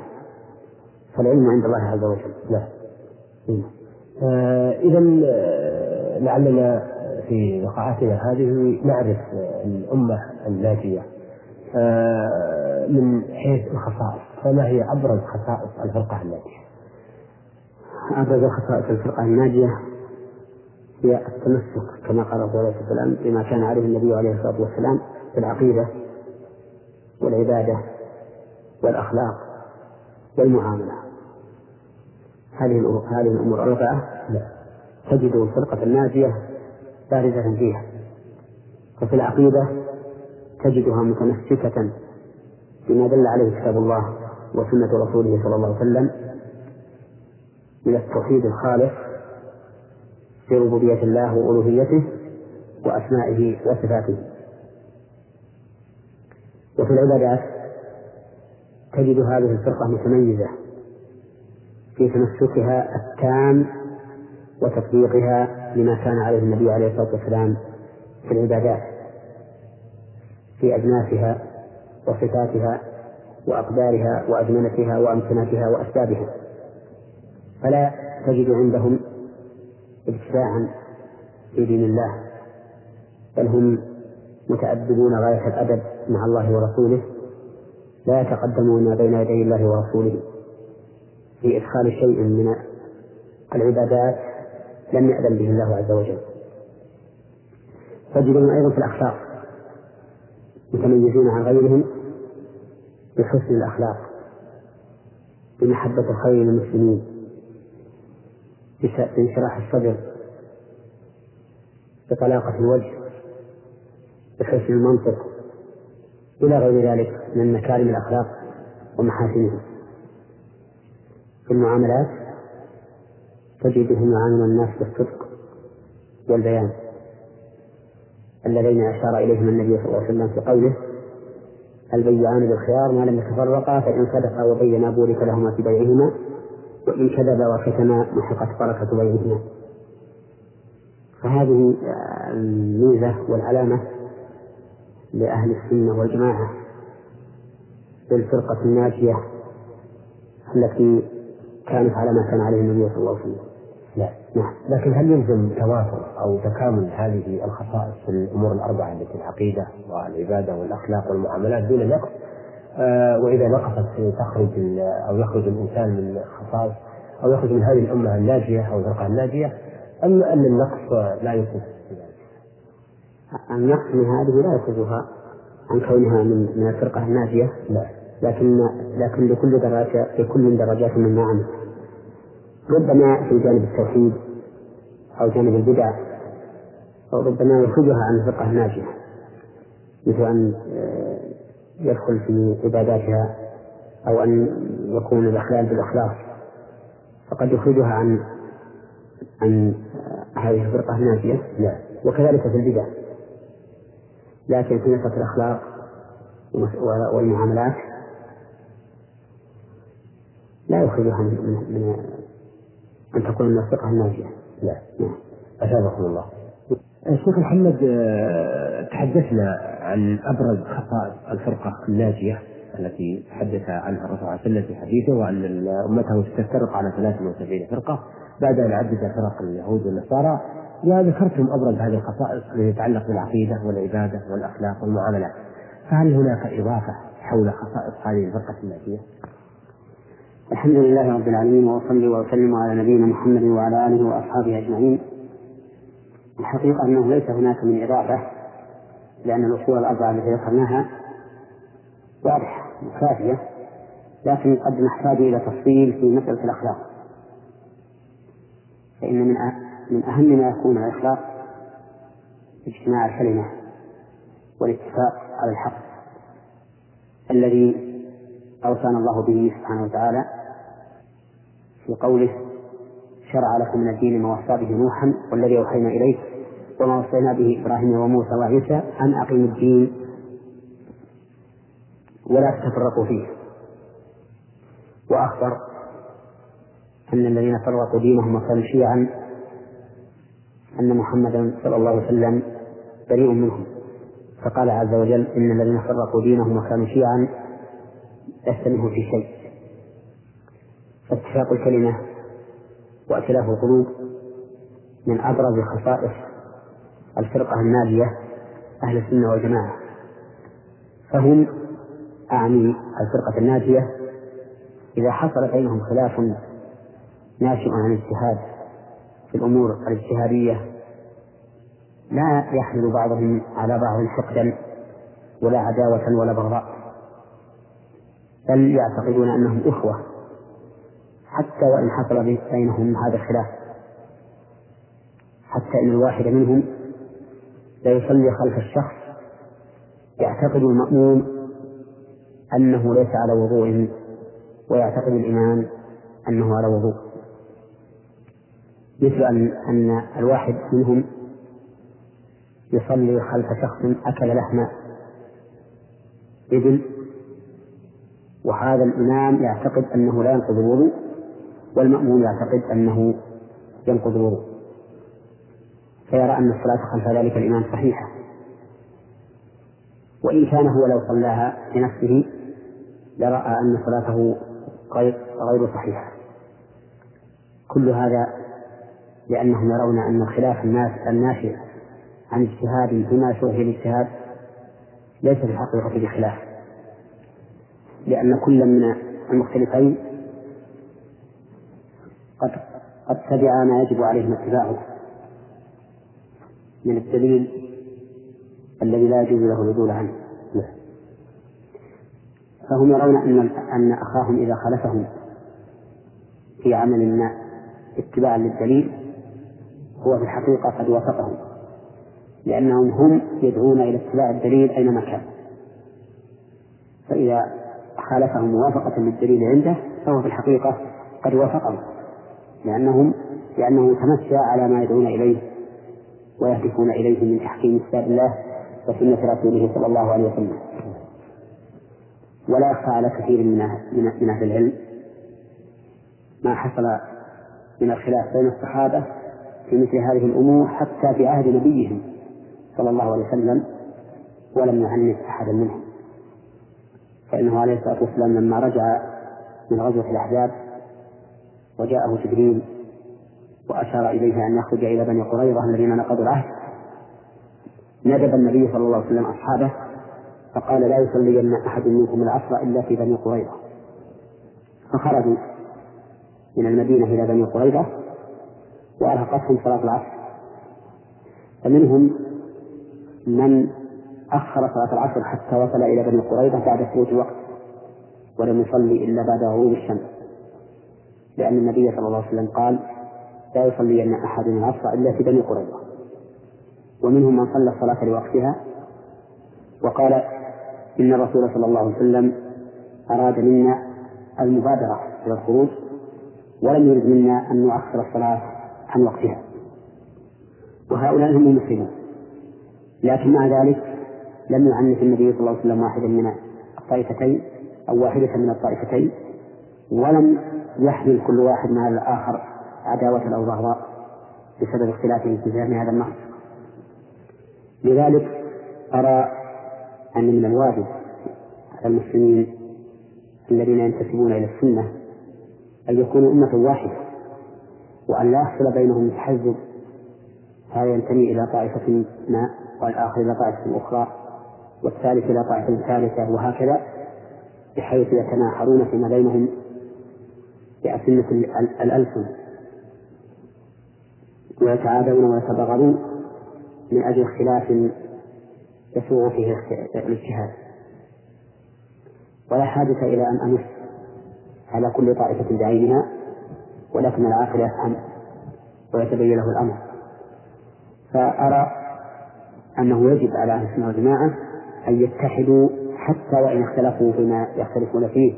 فالعلم 1.18 1.50
عند 1.50 1.66
الله 1.66 1.82
عز 1.82 2.04
وجل. 2.04 2.34
لا. 2.50 2.64
آه 4.24 4.72
إذا 4.72 5.00
آه، 5.26 6.20
لعلنا 6.20 6.88
في 7.28 7.62
لقاءاتنا 7.66 8.32
هذه 8.32 8.80
نعرف 8.84 9.18
الأمة 9.66 10.20
الناجية 10.48 11.02
آه 11.76 12.88
من 12.90 13.24
حيث 13.24 13.72
الخصائص. 13.72 14.22
فما 14.44 14.68
هي 14.68 14.84
أبرز 14.92 15.20
خصائص 15.20 15.70
الفرقة 15.84 16.22
الناجية؟ 16.22 16.62
أبرز 18.12 18.52
خصائص 18.52 18.86
الفرقة 18.90 19.24
الناجية 19.24 19.70
هي 21.04 21.18
التمسك 21.28 22.08
كما 22.08 22.24
قال 22.24 22.42
الرسول 22.42 22.60
عليه 22.66 22.76
والسلام 22.78 23.18
بما 23.24 23.44
كان 23.44 23.64
عليه 23.64 23.82
النبي 23.82 24.14
عليه 24.14 24.32
الصلاة 24.32 24.62
والسلام 24.62 25.00
في 25.34 25.40
العقيدة 25.40 25.88
والعبادة 27.22 27.78
والأخلاق 28.84 29.38
والمعاملة. 30.38 30.94
هذه 32.58 33.04
هذه 33.12 33.32
الأمور 33.32 33.64
الأربعة 33.64 34.10
تجد 35.12 35.36
الفرقة 35.36 35.84
الناجية 35.84 36.36
بارزة 37.12 37.56
فيها. 37.56 37.84
ففي 39.02 39.16
العقيدة 39.16 39.68
تجدها 40.64 41.04
متمسكة 41.04 41.92
بما 42.90 43.08
دل 43.08 43.28
عليه 43.28 43.60
كتاب 43.60 43.78
الله 43.78 44.14
وسنة 44.56 45.04
رسوله 45.04 45.44
صلى 45.44 45.56
الله 45.56 45.68
عليه 45.68 45.78
وسلم 45.78 46.12
من 47.86 47.96
التوحيد 47.96 48.46
الخالص 48.46 48.92
في 50.48 50.58
ربوبية 50.58 51.04
الله 51.04 51.36
وألوهيته 51.38 52.04
وأسمائه 52.86 53.60
وصفاته. 53.68 54.18
وفي 56.80 56.94
العبادات 56.94 57.40
تجد 58.94 59.20
هذه 59.20 59.52
الفرقة 59.52 59.88
متميزة. 59.88 60.48
في 62.02 62.10
تمسكها 62.10 62.96
التام 62.96 63.66
وتطبيقها 64.62 65.74
لما 65.76 65.96
كان 65.96 66.18
عليه 66.20 66.40
النبي 66.40 66.72
عليه 66.72 66.88
الصلاة 66.88 67.14
والسلام 67.14 67.58
في 68.28 68.32
العبادات 68.32 68.82
في 70.60 70.76
أجناسها 70.76 71.42
وصفاتها 72.08 72.82
وأقدارها 73.48 74.26
وأزمنتها 74.30 75.00
وأمكنتها 75.00 75.70
وأسبابها. 75.70 76.30
فلا 77.64 77.92
تجد 78.28 78.52
عندهم 78.52 79.00
ابتداعا 80.08 80.70
في 81.56 81.66
دين 81.66 81.84
الله 81.84 82.16
بل 83.38 83.48
هم 83.48 83.80
متأدبون 84.50 85.20
غاية 85.20 85.48
الأدب 85.48 85.82
مع 86.10 86.26
الله 86.26 86.52
ورسوله 86.52 87.02
لا 88.08 88.22
يتقدمون 88.22 88.96
بين 88.96 89.14
يدي 89.14 89.42
الله 89.44 89.66
ورسوله. 89.66 90.22
في 91.42 91.58
إدخال 91.58 91.92
شيء 91.92 92.20
من 92.24 92.56
العبادات 93.56 94.20
لم 94.94 95.10
يأذن 95.10 95.38
به 95.38 95.50
الله 95.50 95.76
عز 95.76 95.92
وجل. 95.92 96.18
تجدهم 98.16 98.50
أيضا 98.50 98.70
في 98.70 98.78
الأخلاق 98.78 99.16
متميزين 100.74 101.28
عن 101.28 101.44
غيرهم 101.44 101.84
بحسن 103.18 103.56
الأخلاق 103.56 103.98
بمحبة 105.62 106.10
الخير 106.10 106.34
للمسلمين 106.44 107.04
بانشراح 108.82 109.58
الصدر 109.68 109.98
بطلاقة 112.12 112.60
الوجه 112.60 112.92
بحسن 114.40 114.74
المنطق 114.74 115.26
إلى 116.42 116.58
غير 116.60 116.92
ذلك 116.92 117.28
من 117.36 117.54
مكارم 117.54 117.90
الأخلاق 117.90 118.28
ومحاسنها 118.98 119.71
في 121.48 121.52
المعاملات 121.54 122.08
تجدهم 123.62 124.12
يعاملون 124.12 124.50
الناس 124.52 124.70
بالصدق 124.80 125.28
والبيان 126.30 126.72
اللذين 128.46 128.82
أشار 128.86 129.18
إليهما 129.18 129.50
النبي 129.50 129.78
صلى 129.78 129.86
الله 129.86 129.98
عليه 129.98 130.06
وسلم 130.06 130.28
في 130.28 130.40
قوله 130.50 130.74
البيعان 131.94 132.48
بالخيار 132.48 132.92
ما 132.92 133.06
لم 133.06 133.20
يتفرقا 133.20 133.80
فإن 133.80 134.06
صدقا 134.06 134.44
وبينا 134.44 134.90
بورك 134.92 135.18
لهما 135.24 135.52
في 135.56 135.62
بيعهما 135.62 136.12
وإن 136.88 137.10
كذبا 137.10 137.48
وكتما 137.56 138.06
محقت 138.14 138.60
بركة 138.60 138.98
بينهما 138.98 139.40
فهذه 141.24 141.76
الميزة 142.34 143.16
والعلامة 143.30 143.82
لأهل 145.14 145.52
السنة 145.52 146.00
والجماعة 146.00 146.50
للفرقة 148.12 148.62
الناجية 148.66 149.16
التي 150.56 151.04
كانت 151.72 151.94
على 151.98 152.12
ما 152.14 152.32
كان 152.32 152.42
عليه 152.42 152.62
النبي 152.62 152.90
صلى 152.90 152.98
الله 152.98 153.12
عليه 153.12 153.22
وسلم. 153.22 153.52
لا. 153.96 154.10
نعم. 154.36 154.54
لكن 154.70 154.94
هل 154.94 155.12
يلزم 155.12 155.50
توافر 155.50 156.06
أو 156.20 156.38
تكامل 156.38 156.90
هذه 156.96 157.46
الخصائص 157.46 157.94
في 158.06 158.12
الأمور 158.12 158.52
الأربعة 158.52 158.92
التي 158.92 159.16
العقيدة 159.16 159.68
والعبادة 159.90 160.56
والأخلاق 160.56 161.12
والمعاملات 161.12 161.64
دون 161.64 161.88
نقص؟ 161.90 162.10
آه 162.78 163.20
وإذا 163.20 163.48
نقصت 163.48 163.88
تخرج 164.20 164.50
أو 165.10 165.18
يخرج 165.18 165.48
الإنسان 165.48 165.90
من 165.90 166.20
خصائص 166.20 166.74
أو 167.24 167.32
يخرج 167.32 167.52
من 167.52 167.64
هذه 167.64 167.80
الأمة 167.80 168.16
الناجية 168.16 168.62
أو 168.74 168.80
الفرقة 168.80 169.06
الناجية 169.06 169.54
أم 170.04 170.24
أن 170.24 170.46
النقص 170.46 170.92
لا 171.24 171.34
يصف 171.34 171.62
النقص 173.52 173.96
من 173.96 174.06
هذه 174.06 174.42
لا 174.48 174.56
يصفها 174.56 175.06
عن 175.72 175.80
كونها 175.80 176.24
من 176.24 176.50
من 176.56 176.68
الفرقة 176.70 177.04
الناجية؟ 177.04 177.50
لا. 177.70 177.86
لكن 178.22 178.68
لكن 178.98 179.28
لكل 179.28 179.60
درجه 179.60 180.08
لكل 180.20 180.58
درجات 180.58 180.98
مما 180.98 181.22
عمل 181.22 181.46
ربما 182.70 183.30
في 183.30 183.40
جانب 183.40 183.64
التوحيد 183.64 184.14
أو 185.22 185.30
جانب 185.30 185.56
البدع 185.56 185.92
أو 187.14 187.20
ربما 187.20 187.64
يخرجها 187.64 187.98
عن 188.10 188.20
الفقه 188.20 188.50
الناجية 188.50 188.86
مثل 190.08 190.26
أن 190.26 190.54
آه، 190.74 191.20
يدخل 191.80 192.20
في 192.20 192.58
عباداتها 192.64 193.36
أو 194.08 194.24
أن 194.24 194.48
يكون 194.86 195.28
الإخلال 195.28 195.66
بالإخلاص. 195.66 196.12
فقد 197.32 197.52
يخرجها 197.52 197.86
عن 197.86 198.20
عن 199.42 199.74
آه، 199.96 200.40
هذه 200.40 200.66
الفرقة 200.66 200.96
الناجية. 200.96 201.42
لا 201.60 201.78
وكذلك 202.06 202.42
في 202.42 202.56
البدع. 202.56 202.86
لكن 204.50 204.80
في 204.80 204.90
نقطة 204.90 205.18
الأخلاق 205.18 205.62
والمعاملات 207.14 207.76
لا 210.72 210.84
يخرجها 210.84 211.22
من, 211.22 211.96
أن 213.16 213.24
تكون 213.24 213.48
من 213.48 213.58
الفقه 213.58 213.90
الناجية. 213.90 214.26
لا. 214.64 214.76
نعم. 215.00 215.16
أثابكم 215.62 216.06
الله. 216.06 216.26
الشيخ 217.08 217.38
محمد 217.38 217.78
آه، 217.84 218.82
تحدثنا 218.82 219.58
عن 219.82 220.20
أبرز 220.24 220.60
خصائص 220.64 221.14
الفرقة 221.32 221.74
الناجية 221.90 222.40
التي 222.80 223.26
تحدث 223.30 223.70
عنها 223.70 224.06
الرسول 224.06 224.18
صلى 224.18 224.28
الله 224.28 224.32
عليه 224.32 224.42
وسلم 224.42 224.64
في 224.64 224.76
حديثه 224.76 225.14
وأن 225.14 225.68
أمته 225.68 226.24
ستفترق 226.24 226.76
على 226.76 226.92
73 226.98 227.68
فرقة. 227.70 228.00
بعد 228.42 228.60
أن 228.60 228.72
عدد 228.72 228.98
فرق 228.98 229.42
اليهود 229.42 229.86
والنصارى 229.86 230.42
وذكرتم 230.84 231.48
أبرز 231.52 231.76
هذه 231.76 231.94
الخصائص 231.94 232.44
التي 232.54 232.74
تتعلق 232.74 233.08
بالعقيدة 233.08 233.62
والعبادة 233.66 234.22
والأخلاق 234.32 234.84
والمعاملات 234.84 235.32
فهل 235.90 236.14
هناك 236.14 236.54
إضافة 236.54 236.94
حول 237.22 237.54
خصائص 237.54 237.94
هذه 238.08 238.26
الفرقة 238.28 238.56
الناجية؟ 238.64 239.00
الحمد 240.52 240.76
لله 240.76 241.14
رب 241.14 241.28
العالمين 241.28 241.68
وأصلي 241.68 242.08
وأسلم 242.08 242.56
على 242.56 242.82
نبينا 242.82 243.06
محمد 243.06 243.44
وعلى 243.44 243.88
آله 243.88 244.06
وأصحابه 244.06 244.58
أجمعين. 244.58 245.02
الحقيقة 246.40 246.86
أنه 246.86 247.08
ليس 247.08 247.30
هناك 247.30 247.64
من 247.64 247.84
إضافة 247.84 248.20
لأن 249.26 249.46
الأصول 249.46 249.78
الأربعة 249.78 250.12
التي 250.12 250.34
ذكرناها 250.34 250.86
واضحة 252.26 252.72
وكافية 252.86 253.40
لكن 254.26 254.56
قد 254.56 254.82
نحتاج 254.82 255.18
إلى 255.18 255.40
تفصيل 255.40 255.94
في 255.94 256.06
مسألة 256.16 256.44
الأخلاق. 256.44 256.78
فإن 259.02 259.28
من 259.28 259.36
من 259.92 260.04
أهم 260.04 260.24
ما 260.40 260.50
يكون 260.50 260.78
الأخلاق 260.78 261.20
اجتماع 262.68 263.06
الكلمة 263.06 263.46
والاتفاق 264.62 265.14
على 265.40 265.52
الحق 265.52 265.82
الذي 267.32 267.92
أوصانا 268.66 268.98
الله 268.98 269.22
به 269.22 269.54
سبحانه 269.60 269.84
وتعالى 269.84 270.26
في 271.88 271.94
قوله 271.94 272.30
شرع 273.32 273.58
لكم 273.58 273.80
من 273.80 273.90
الدين 273.90 274.22
ما 274.22 274.34
وصى 274.34 274.66
به 274.66 274.72
نوحا 274.72 275.14
والذي 275.32 275.58
أوحينا 275.58 275.90
إليك 275.90 276.20
وما 276.82 277.00
وصينا 277.00 277.34
به 277.34 277.62
إبراهيم 277.62 277.92
وموسى 278.00 278.36
وعيسى 278.40 278.82
أن 279.02 279.14
أقيموا 279.14 279.48
الدين 279.48 279.92
ولا 282.30 282.52
تتفرقوا 282.52 283.06
فيه. 283.06 283.28
وأخبر 285.12 285.58
أن 287.14 287.26
الذين 287.26 287.60
فرقوا 287.66 288.00
دينهم 288.00 288.36
وكانوا 288.36 288.64
شيعا 288.64 289.10
أن 290.80 290.98
محمدا 290.98 291.58
صلى 291.64 291.76
الله 291.76 291.90
عليه 291.90 292.06
وسلم 292.06 292.44
بريء 293.10 293.32
منهم. 293.32 293.66
فقال 294.46 294.70
عز 294.70 294.94
وجل 294.94 295.28
إن 295.28 295.52
الذين 295.52 295.82
فرقوا 295.82 296.22
دينهم 296.24 296.58
وكانوا 296.58 296.86
شيعا 296.86 297.28
لست 298.48 298.68
منهم 298.68 298.90
في 298.90 299.02
شيء. 299.12 299.41
فاتفاق 301.12 301.52
الكلمة 301.52 302.00
وائتلاف 303.10 303.50
القلوب 303.50 303.88
من 305.08 305.22
أبرز 305.22 305.54
خصائص 305.64 306.12
الفرقة 307.18 307.60
الناجية 307.60 308.18
أهل 308.84 308.98
السنة 308.98 309.30
والجماعة. 309.30 309.74
فهم 311.12 311.48
أعني 312.32 312.76
الفرقة 313.02 313.38
الناجية 313.38 313.90
إذا 314.98 315.12
حصل 315.12 315.52
بينهم 315.52 315.80
خلاف 315.80 316.20
ناشئ 317.40 317.70
عن 317.70 317.92
الاجتهاد 317.92 318.38
في 319.32 319.38
الأمور 319.38 319.74
الاجتهادية 319.88 320.72
لا 322.12 322.46
يحمل 322.52 322.92
بعضهم 322.94 323.42
على 323.56 323.80
بعض 323.80 324.06
حقدا 324.06 324.58
ولا 325.42 325.60
عداوة 325.60 326.20
ولا 326.20 326.34
بغضاء 326.34 326.64
بل 328.50 328.76
يعتقدون 328.76 329.30
أنهم 329.30 329.62
إخوة 329.66 330.11
حتى 331.32 331.66
وإن 331.66 331.90
حصل 331.92 332.24
بينهم 332.52 332.96
هذا 332.98 333.16
الخلاف. 333.16 333.46
حتى 335.44 335.80
إن 335.84 335.90
الواحد 335.90 336.28
منهم 336.28 336.64
لا 337.84 337.92
يصلي 337.92 338.32
خلف 338.32 338.58
الشخص 338.58 338.94
يعتقد 340.20 340.56
المأموم 340.64 341.28
أنه 342.54 342.94
ليس 342.94 343.10
على 343.16 343.34
وضوء 343.34 343.90
ويعتقد 344.70 345.12
الإمام 345.14 345.68
أنه 346.28 346.58
على 346.58 346.68
وضوء. 346.68 346.96
مثل 349.02 349.24
أن 349.24 349.52
أن 349.70 350.04
الواحد 350.18 350.56
منهم 350.74 351.04
يصلي 352.74 353.22
خلف 353.22 353.46
شخص 353.62 353.78
أكل 354.06 354.36
لحم 354.36 354.66
إبل 356.52 356.82
وهذا 358.46 358.84
الإمام 358.84 359.44
يعتقد 359.44 359.86
أنه 359.96 360.24
لا 360.24 360.32
ينقض 360.32 360.58
الوضوء 360.58 360.92
والمأمون 361.76 362.24
يعتقد 362.24 362.72
أنه 362.72 363.16
ينقض 363.88 364.16
الوضوء. 364.16 364.52
فيرى 366.10 366.38
أن 366.38 366.52
الصلاة 366.52 366.86
خلف 366.94 367.08
ذلك 367.08 367.38
الإمام 367.38 367.64
صحيحة. 367.72 368.08
وإن 370.24 370.46
كان 370.46 370.68
هو 370.68 370.86
لو 370.86 371.02
صلاها 371.08 371.58
لنفسه 371.76 372.26
لرأى 373.18 373.60
أن 373.60 373.78
صلاته 373.86 374.38
غير 375.52 375.68
صحيحة. 375.74 376.12
كل 377.68 377.90
هذا 377.90 378.28
لأنهم 379.30 379.72
يرون 379.72 380.00
أن 380.00 380.26
خلاف 380.26 380.64
الناس 380.64 380.92
الناشئ 381.08 381.56
عن 382.32 382.42
اجتهاد 382.42 383.08
فيما 383.10 383.34
شرح 383.34 383.56
الاجتهاد 383.56 384.08
ليس 385.24 385.38
في 385.38 385.46
الحقيقة 385.46 386.06
بخلاف. 386.06 386.40
لأن 388.08 388.40
كل 388.40 388.66
من 388.66 388.96
المختلفين 389.32 389.98
قد 392.42 392.52
قد 393.10 393.22
تبع 393.30 393.64
ما 393.64 393.82
يجب 393.82 394.04
عليهم 394.04 394.34
اتباعه. 394.34 394.78
من 396.86 396.98
الدليل 396.98 397.50
الذي 398.82 399.08
لا 399.08 399.22
يجوز 399.22 399.42
له 399.42 399.62
العدول 399.62 399.92
عنه 399.92 400.14
فهم 402.70 402.92
يرون 402.92 403.16
أن 403.16 403.40
أن 403.72 403.92
أخاهم 403.92 404.44
إذا 404.44 404.56
خالفهم 404.56 405.06
في 406.64 406.74
عمل 406.74 407.18
ما 407.18 407.32
اتباعا 407.98 408.38
للدليل 408.38 408.92
هو 410.00 410.18
في 410.18 410.24
الحقيقة 410.24 410.70
قد 410.70 410.90
وافقهم 410.90 411.36
لأنهم 412.46 412.92
هم 412.92 413.22
يدعون 413.42 413.82
إلى 413.82 413.96
اتباع 413.96 414.30
الدليل 414.30 414.70
أينما 414.70 415.02
كان. 415.02 415.22
فإذا 417.10 417.42
خالفهم 418.10 418.52
موافقة 418.52 419.00
للدليل 419.00 419.44
عنده 419.44 419.76
فهو 420.06 420.22
في 420.22 420.28
الحقيقة 420.28 420.78
قد 421.26 421.34
وافقهم. 421.34 421.80
لأنهم 422.66 423.14
لأنه 423.58 423.96
تمشى 423.96 424.36
على 424.36 424.68
ما 424.68 424.84
يدعون 424.84 425.08
إليه 425.08 425.38
ويهدفون 426.42 426.92
إليه 426.92 427.24
من 427.24 427.40
تحكيم 427.40 427.80
كتاب 427.90 428.04
الله 428.04 428.34
وسنة 428.88 429.34
رسوله 429.34 429.74
صلى 429.74 429.86
الله 429.86 430.12
عليه 430.12 430.24
وسلم. 430.24 430.58
ولا 432.50 432.72
يخفى 432.72 432.92
على 432.92 433.10
كثير 433.10 433.38
من 433.38 433.58
من 434.22 434.30
أهل 434.30 434.44
العلم. 434.44 434.74
ما 436.44 436.56
حصل 436.56 436.84
من 437.82 437.92
الخلاف 437.92 438.34
بين 438.34 438.48
الصحابة 438.48 439.04
في 439.70 439.78
مثل 439.78 439.98
هذه 439.98 440.26
الأمور 440.26 440.68
حتى 440.68 441.14
في 441.18 441.28
عهد 441.28 441.48
نبيهم 441.48 442.02
صلى 442.78 442.90
الله 442.90 443.12
عليه 443.12 443.28
وسلم 443.28 443.64
ولم 444.56 444.82
يعنف 444.82 445.18
أحدا 445.20 445.52
منهم. 445.52 445.82
فإنه 447.32 447.60
عليه 447.60 447.78
الصلاة 447.80 448.04
والسلام 448.04 448.34
لما 448.38 448.60
رجع 448.60 449.02
من 449.72 449.82
غزوة 449.82 450.12
الأحزاب 450.12 450.52
وجاءه 451.80 452.18
جبريل 452.26 452.62
وأشار 453.70 454.10
إليه 454.10 454.48
أن 454.48 454.58
يخرج 454.58 454.84
إلى 454.84 455.06
بني 455.06 455.22
قريظة 455.22 455.64
الذين 455.64 455.96
نقضوا 455.98 456.24
العهد. 456.24 456.52
ندب 458.06 458.36
النبي 458.36 458.68
صلى 458.68 458.78
الله 458.78 458.98
عليه 458.98 459.06
وسلم 459.06 459.26
أصحابه 459.26 459.72
فقال 460.56 460.82
لا 460.82 460.98
يصلين 460.98 461.54
أحد 461.54 461.88
منكم 461.88 462.22
العصر 462.22 462.56
إلا 462.56 462.82
في 462.82 462.96
بني 462.96 463.16
قريظة. 463.16 463.52
فخرجوا 464.94 465.36
من 466.58 466.66
المدينة 466.66 467.06
إلى 467.06 467.28
بني 467.28 467.44
قريظة 467.44 467.86
وأرهقتهم 469.02 469.60
صلاة 469.64 469.84
العصر. 469.84 470.12
فمنهم 471.64 472.12
من 473.28 473.70
أخر 474.32 474.70
صلاة 474.74 474.94
العصر 474.94 475.24
حتى 475.24 475.56
وصل 475.56 475.84
إلى 475.84 476.04
بني 476.04 476.22
قريظة 476.22 476.66
بعد 476.66 476.88
فوت 476.94 477.08
الوقت 477.08 477.36
ولم 478.40 478.62
يصلي 478.62 479.06
إلا 479.06 479.24
بعد 479.28 479.44
غروب 479.44 479.72
الشمس. 479.72 480.21
لأن 481.38 481.58
النبي 481.58 481.92
صلى 481.92 482.08
الله 482.08 482.18
عليه 482.18 482.28
وسلم 482.28 482.48
قال 482.48 482.80
لا 483.56 483.66
يصلين 483.66 484.14
أحد 484.14 484.48
العصر 484.48 484.90
إلا 484.94 485.12
في 485.12 485.24
بني 485.24 485.42
قريظة. 485.42 485.80
ومنهم 487.04 487.36
من 487.36 487.54
صلى 487.54 487.70
الصلاة 487.70 488.06
لوقتها 488.06 488.56
وقال 489.84 490.14
إن 491.00 491.14
الرسول 491.14 491.50
صلى 491.54 491.66
الله 491.66 491.80
عليه 491.80 491.96
وسلم 491.96 492.34
أراد 493.12 493.40
منا 493.40 493.84
المبادرة 494.40 495.00
إلى 495.26 495.34
الخروج 495.34 495.68
ولم 496.62 496.88
يرد 496.88 497.06
منا 497.06 497.52
أن 497.52 497.62
نؤخر 497.64 498.08
الصلاة 498.08 498.42
عن 498.88 499.04
وقتها. 499.04 499.42
وهؤلاء 500.92 501.32
هم 501.32 501.48
المسلمون. 501.48 501.90
لكن 503.04 503.34
مع 503.34 503.62
ذلك 503.62 503.84
لم 504.50 504.68
يعنف 504.68 505.02
النبي 505.02 505.32
صلى 505.32 505.40
الله 505.40 505.52
عليه 505.52 505.60
وسلم 505.60 505.82
واحدا 505.82 506.08
من 506.08 506.32
الطائفتين 506.82 507.42
أو 507.90 508.04
واحدة 508.04 508.38
من 508.38 508.50
الطائفتين 508.50 509.12
ولم 509.92 510.40
يحمل 510.80 511.22
كل 511.28 511.40
واحد 511.40 511.72
مع 511.72 511.88
الآخر 511.88 512.42
عداوة 512.86 513.36
أو 513.36 513.46
بغضاء 513.46 513.78
بسبب 514.62 514.90
اختلافهم 514.90 515.38
في 515.38 515.52
فهم 515.52 515.74
هذا 515.74 515.92
النص 515.92 516.16
لذلك 517.84 518.42
أرى 518.94 519.32
أن 520.16 520.36
من 520.36 520.46
الواجب 520.46 520.86
على 521.78 521.88
المسلمين 521.88 522.58
الذين 523.52 523.80
ينتسبون 523.80 524.32
إلى 524.32 524.50
السنة 524.56 524.92
أن 525.90 526.00
يكونوا 526.00 526.32
أمة 526.32 526.56
واحدة 526.56 526.94
وأن 528.10 528.32
لا 528.32 528.42
يحصل 528.42 528.74
بينهم 528.74 529.10
تحزب. 529.10 529.56
هذا 530.72 530.86
ينتمي 530.86 531.32
إلى 531.32 531.48
طائفة 531.54 532.06
ما 532.30 532.50
والآخر 532.82 533.22
إلى 533.22 533.36
طائفة 533.36 533.78
أخرى 533.78 534.08
والثالث 534.84 535.26
إلى 535.26 535.44
طائفة 535.44 535.88
ثالثة 535.88 536.32
وهكذا 536.32 536.82
بحيث 537.78 538.08
يتناحرون 538.08 538.86
فيما 538.86 539.08
بينهم 539.08 539.50
بأسنة 540.84 541.30
الألسن 541.82 542.26
ويتعادون 544.62 545.24
ويتبغضون 545.24 546.00
من 546.92 547.04
أجل 547.04 547.22
اختلاف 547.22 547.92
يسوغ 548.96 549.30
فيه 549.30 549.56
الاجتهاد. 549.96 550.50
ولا 552.52 552.66
حاجة 552.66 553.04
إلى 553.04 553.28
أن 553.28 553.40
أنص 553.40 553.66
على 554.72 554.92
كل 554.96 555.16
طائفة 555.16 555.58
بعينها 555.58 556.06
ولكن 556.94 557.26
العاقل 557.26 557.60
يفهم 557.60 557.96
ويتبين 558.94 559.38
له 559.38 559.52
الأمر. 559.52 559.78
فأرى 561.14 561.72
أنه 562.80 563.12
يجب 563.12 563.36
على 563.36 563.54
أهل 563.54 563.66
السنة 563.70 563.88
والجماعة 563.88 564.34
أن 564.88 565.02
يتحدوا 565.02 565.70
حتى 565.98 566.36
وإن 566.36 566.64
اختلفوا 566.64 567.12
فيما 567.12 567.48
يختلفون 567.56 568.08
فيه 568.08 568.34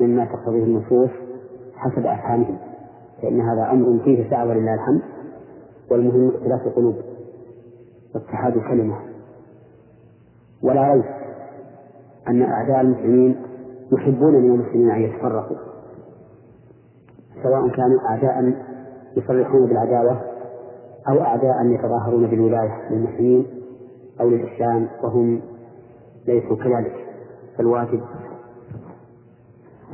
مما 0.00 0.24
تقتضيه 0.24 0.64
النصوص 0.64 1.10
حسب 1.76 2.06
أفهامهم 2.06 2.58
فإن 3.22 3.40
هذا 3.40 3.70
أمر 3.70 3.98
فيه 4.04 4.30
سعة 4.30 4.46
ولله 4.48 4.74
الحمد 4.74 5.02
والمهم 5.90 6.28
اختلاف 6.28 6.66
القلوب 6.66 6.96
واتحاد 8.14 8.56
الكلمة. 8.56 8.96
ولا 10.62 10.92
ريب 10.94 11.04
أن 12.28 12.42
أعداء 12.42 12.80
المسلمين 12.80 13.36
يحبون 13.92 14.32
من 14.34 14.50
المسلمين 14.50 14.90
أن 14.90 15.02
يتفرقوا 15.02 15.56
سواء 17.42 17.68
كانوا 17.68 18.00
أعداء 18.08 18.54
يصرحون 19.16 19.66
بالعداوة 19.66 20.20
أو 21.08 21.22
أعداء 21.22 21.66
يتظاهرون 21.66 22.26
بالولاية 22.26 22.90
للمسلمين 22.90 23.46
أو 24.20 24.28
للإسلام 24.30 24.88
وهم 25.02 25.40
ليسوا 26.26 26.56
كذلك. 26.56 27.06
فالواجب 27.58 28.00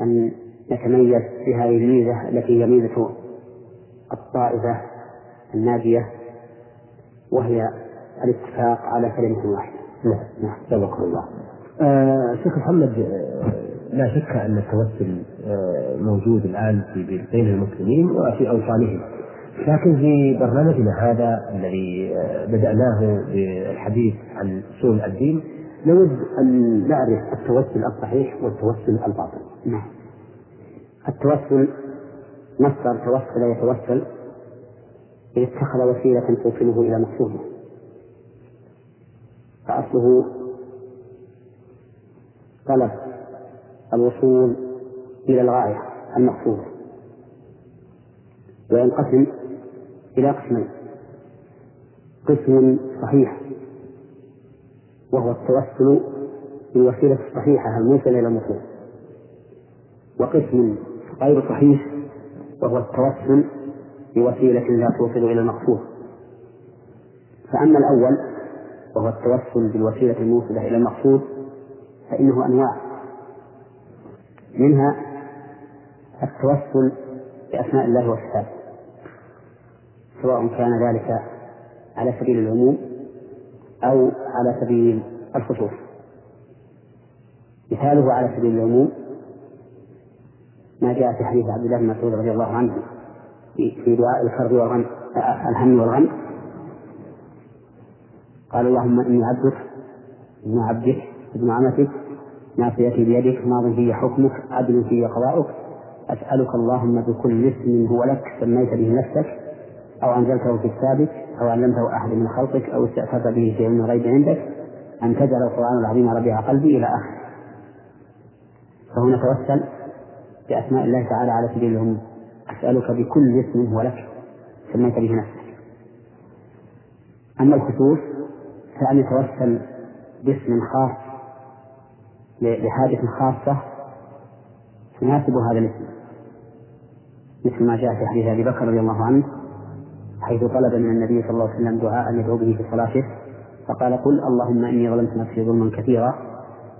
أن 0.00 0.32
نتميز 0.72 1.22
بهذه 1.46 1.76
الميزة 1.76 2.28
التي 2.28 2.62
هي 2.62 2.66
ميزة 2.66 3.08
الطائفة 4.12 4.80
الناجية 5.54 6.06
وهي 7.32 7.68
الاتفاق 8.24 8.78
على 8.80 9.12
كلمة 9.16 9.52
واحدة. 9.52 9.78
نعم 10.04 10.24
نعم 10.42 10.56
سبق 10.70 11.00
الله. 11.00 11.24
آه 11.80 12.34
شيخ 12.42 12.58
محمد 12.58 12.98
آه 12.98 13.52
لا 13.92 14.08
شك 14.14 14.36
أن 14.36 14.58
التوسل 14.58 15.22
آه 15.46 15.96
موجود 15.96 16.44
الآن 16.44 16.82
في 16.94 17.02
بين 17.32 17.46
المسلمين 17.46 18.10
وفي 18.10 18.50
أوطانهم. 18.50 19.00
لكن 19.68 19.96
في 19.96 20.38
برنامجنا 20.40 21.10
هذا 21.10 21.40
الذي 21.54 22.14
آه 22.16 22.46
بدأناه 22.46 23.24
بالحديث 23.32 24.14
عن 24.34 24.62
أصول 24.78 25.00
الدين 25.00 25.42
نود 25.86 26.10
أن 26.38 26.78
نعرف 26.88 27.32
التوسل 27.32 27.84
الصحيح 27.84 28.36
والتوسل 28.42 29.04
الباطل. 29.06 29.38
نعم. 29.66 29.91
التوسل 31.08 31.68
مصدر 32.60 33.04
توسل 33.04 33.42
يتوسل 33.42 34.02
إذا 35.36 35.44
اتخذ 35.44 35.78
وسيلة 35.78 36.34
توصله 36.42 36.80
إلى 36.80 36.98
مقصوده. 36.98 37.38
فأصله 39.68 40.24
طلب 42.66 42.90
الوصول 43.94 44.56
إلى 45.28 45.40
الغاية 45.40 45.82
المقصودة 46.16 46.64
وينقسم 48.72 49.26
إلى 50.18 50.30
قسمين 50.30 50.68
قسم 52.28 52.78
صحيح. 53.02 53.40
وهو 55.12 55.30
التوسل 55.30 56.00
بالوسيلة 56.74 57.18
الصحيحة 57.28 57.78
الموصلة 57.78 58.18
إلى 58.18 58.28
المقصود. 58.28 58.60
وقسم 60.20 60.76
غير 61.22 61.48
صحيح 61.48 61.86
وهو 62.62 62.78
التوسل 62.78 63.44
بوسيلة 64.14 64.60
لا 64.60 64.88
توصل 64.98 65.18
إلى 65.18 65.40
المقصود. 65.40 65.80
فأما 67.52 67.78
الأول 67.78 68.18
وهو 68.96 69.08
التوسل 69.08 69.72
بالوسيلة 69.72 70.18
الموصلة 70.18 70.66
إلى 70.66 70.76
المقصود 70.76 71.20
فإنه 72.10 72.46
أنواع. 72.46 72.76
منها 74.58 74.96
التوسل 76.22 76.92
بأسماء 77.52 77.84
الله 77.84 78.10
وصفاته 78.10 78.62
سواء 80.22 80.46
كان 80.46 80.88
ذلك 80.88 81.22
على 81.96 82.14
سبيل 82.20 82.38
العموم 82.38 82.78
أو 83.84 84.10
على 84.34 84.60
سبيل 84.60 85.02
الخصوص. 85.36 85.70
مثاله 87.72 88.12
على 88.12 88.36
سبيل 88.36 88.58
العموم 88.58 88.92
ما 90.82 90.92
جاء 90.92 91.12
في 91.12 91.24
حديث 91.24 91.46
عبد 91.46 91.64
الله 91.64 91.78
بن 91.78 91.86
مسعود 91.86 92.14
رضي 92.14 92.30
الله 92.30 92.44
عنه 92.56 92.72
في 93.56 93.96
دعاء 93.96 94.22
الكرب 94.22 94.52
والغم 94.52 94.84
الهم 95.48 95.80
والغم 95.80 96.08
قال 98.52 98.66
اللهم 98.66 99.00
إني 99.00 99.24
عبدك 99.24 99.56
ابن 100.46 100.58
عبدك 100.58 101.02
ابن 101.34 101.50
عمتك 101.50 101.90
ناصيتي 102.58 103.04
بيدك 103.04 103.46
ماض 103.46 103.74
في 103.74 103.94
حكمك 103.94 104.32
عدل 104.50 104.84
في 104.88 105.06
قضاؤك. 105.06 105.46
أسألك 106.10 106.54
اللهم 106.54 107.00
بكل 107.00 107.48
اسم 107.48 107.86
هو 107.86 108.04
لك 108.04 108.24
سميت 108.40 108.68
به 108.68 108.92
نفسك 108.92 109.26
أو 110.02 110.14
أنزلته 110.14 110.56
في 110.56 110.68
كتابك 110.68 111.10
أو 111.40 111.48
علمته 111.48 111.96
أحد 111.96 112.08
من 112.10 112.28
خلقك 112.28 112.70
أو 112.70 112.84
استأثرت 112.84 113.26
به 113.34 113.54
في 113.58 113.66
علم 113.66 113.80
الغيب 113.80 114.06
عندك. 114.06 114.38
أن 115.02 115.14
تجعل 115.16 115.42
القرآن 115.42 115.78
العظيم 115.78 116.08
ربيع 116.08 116.40
قلبي 116.40 116.76
إلى 116.76 116.86
آخره. 116.86 117.22
فهنا 118.96 119.16
توسل. 119.16 119.64
بأسماء 120.48 120.84
الله 120.84 121.08
تعالى 121.08 121.30
على 121.30 121.48
سبيل 121.54 121.72
العموم 121.72 122.00
أسألك 122.50 122.90
بكل 122.90 123.40
اسم 123.40 123.74
هو 123.74 123.80
لك. 123.80 124.08
سميت 124.72 124.94
به 124.94 125.14
نفسك. 125.14 125.54
أما 127.40 127.56
الخصوص 127.56 127.98
فأن 128.80 128.98
يتوسل 128.98 129.60
باسم 130.24 130.60
خاص 130.72 130.96
لحاجة 132.42 133.06
خاصة 133.06 133.58
تناسب 135.00 135.32
هذا 135.50 135.58
الاسم. 135.58 135.84
مثل 137.44 137.64
ما 137.64 137.76
جاء 137.76 137.94
في 137.94 138.06
حديث 138.06 138.26
أبي 138.26 138.44
بكر 138.44 138.68
رضي 138.68 138.80
الله 138.80 139.04
عنه 139.04 139.24
حيث 140.20 140.40
طلب 140.40 140.74
من 140.74 140.90
النبي 140.90 141.22
صلى 141.22 141.30
الله 141.30 141.48
عليه 141.48 141.54
وسلم 141.54 141.78
دعاء 141.78 142.14
يدعو 142.14 142.36
به 142.36 142.56
في 142.56 142.70
صلاته 142.70 143.04
فقال 143.68 143.96
قل 143.96 144.20
اللهم 144.20 144.64
إني 144.64 144.90
ظلمت 144.90 145.16
نفسي 145.16 145.44
ظلما 145.44 145.70
كثيرا 145.76 146.14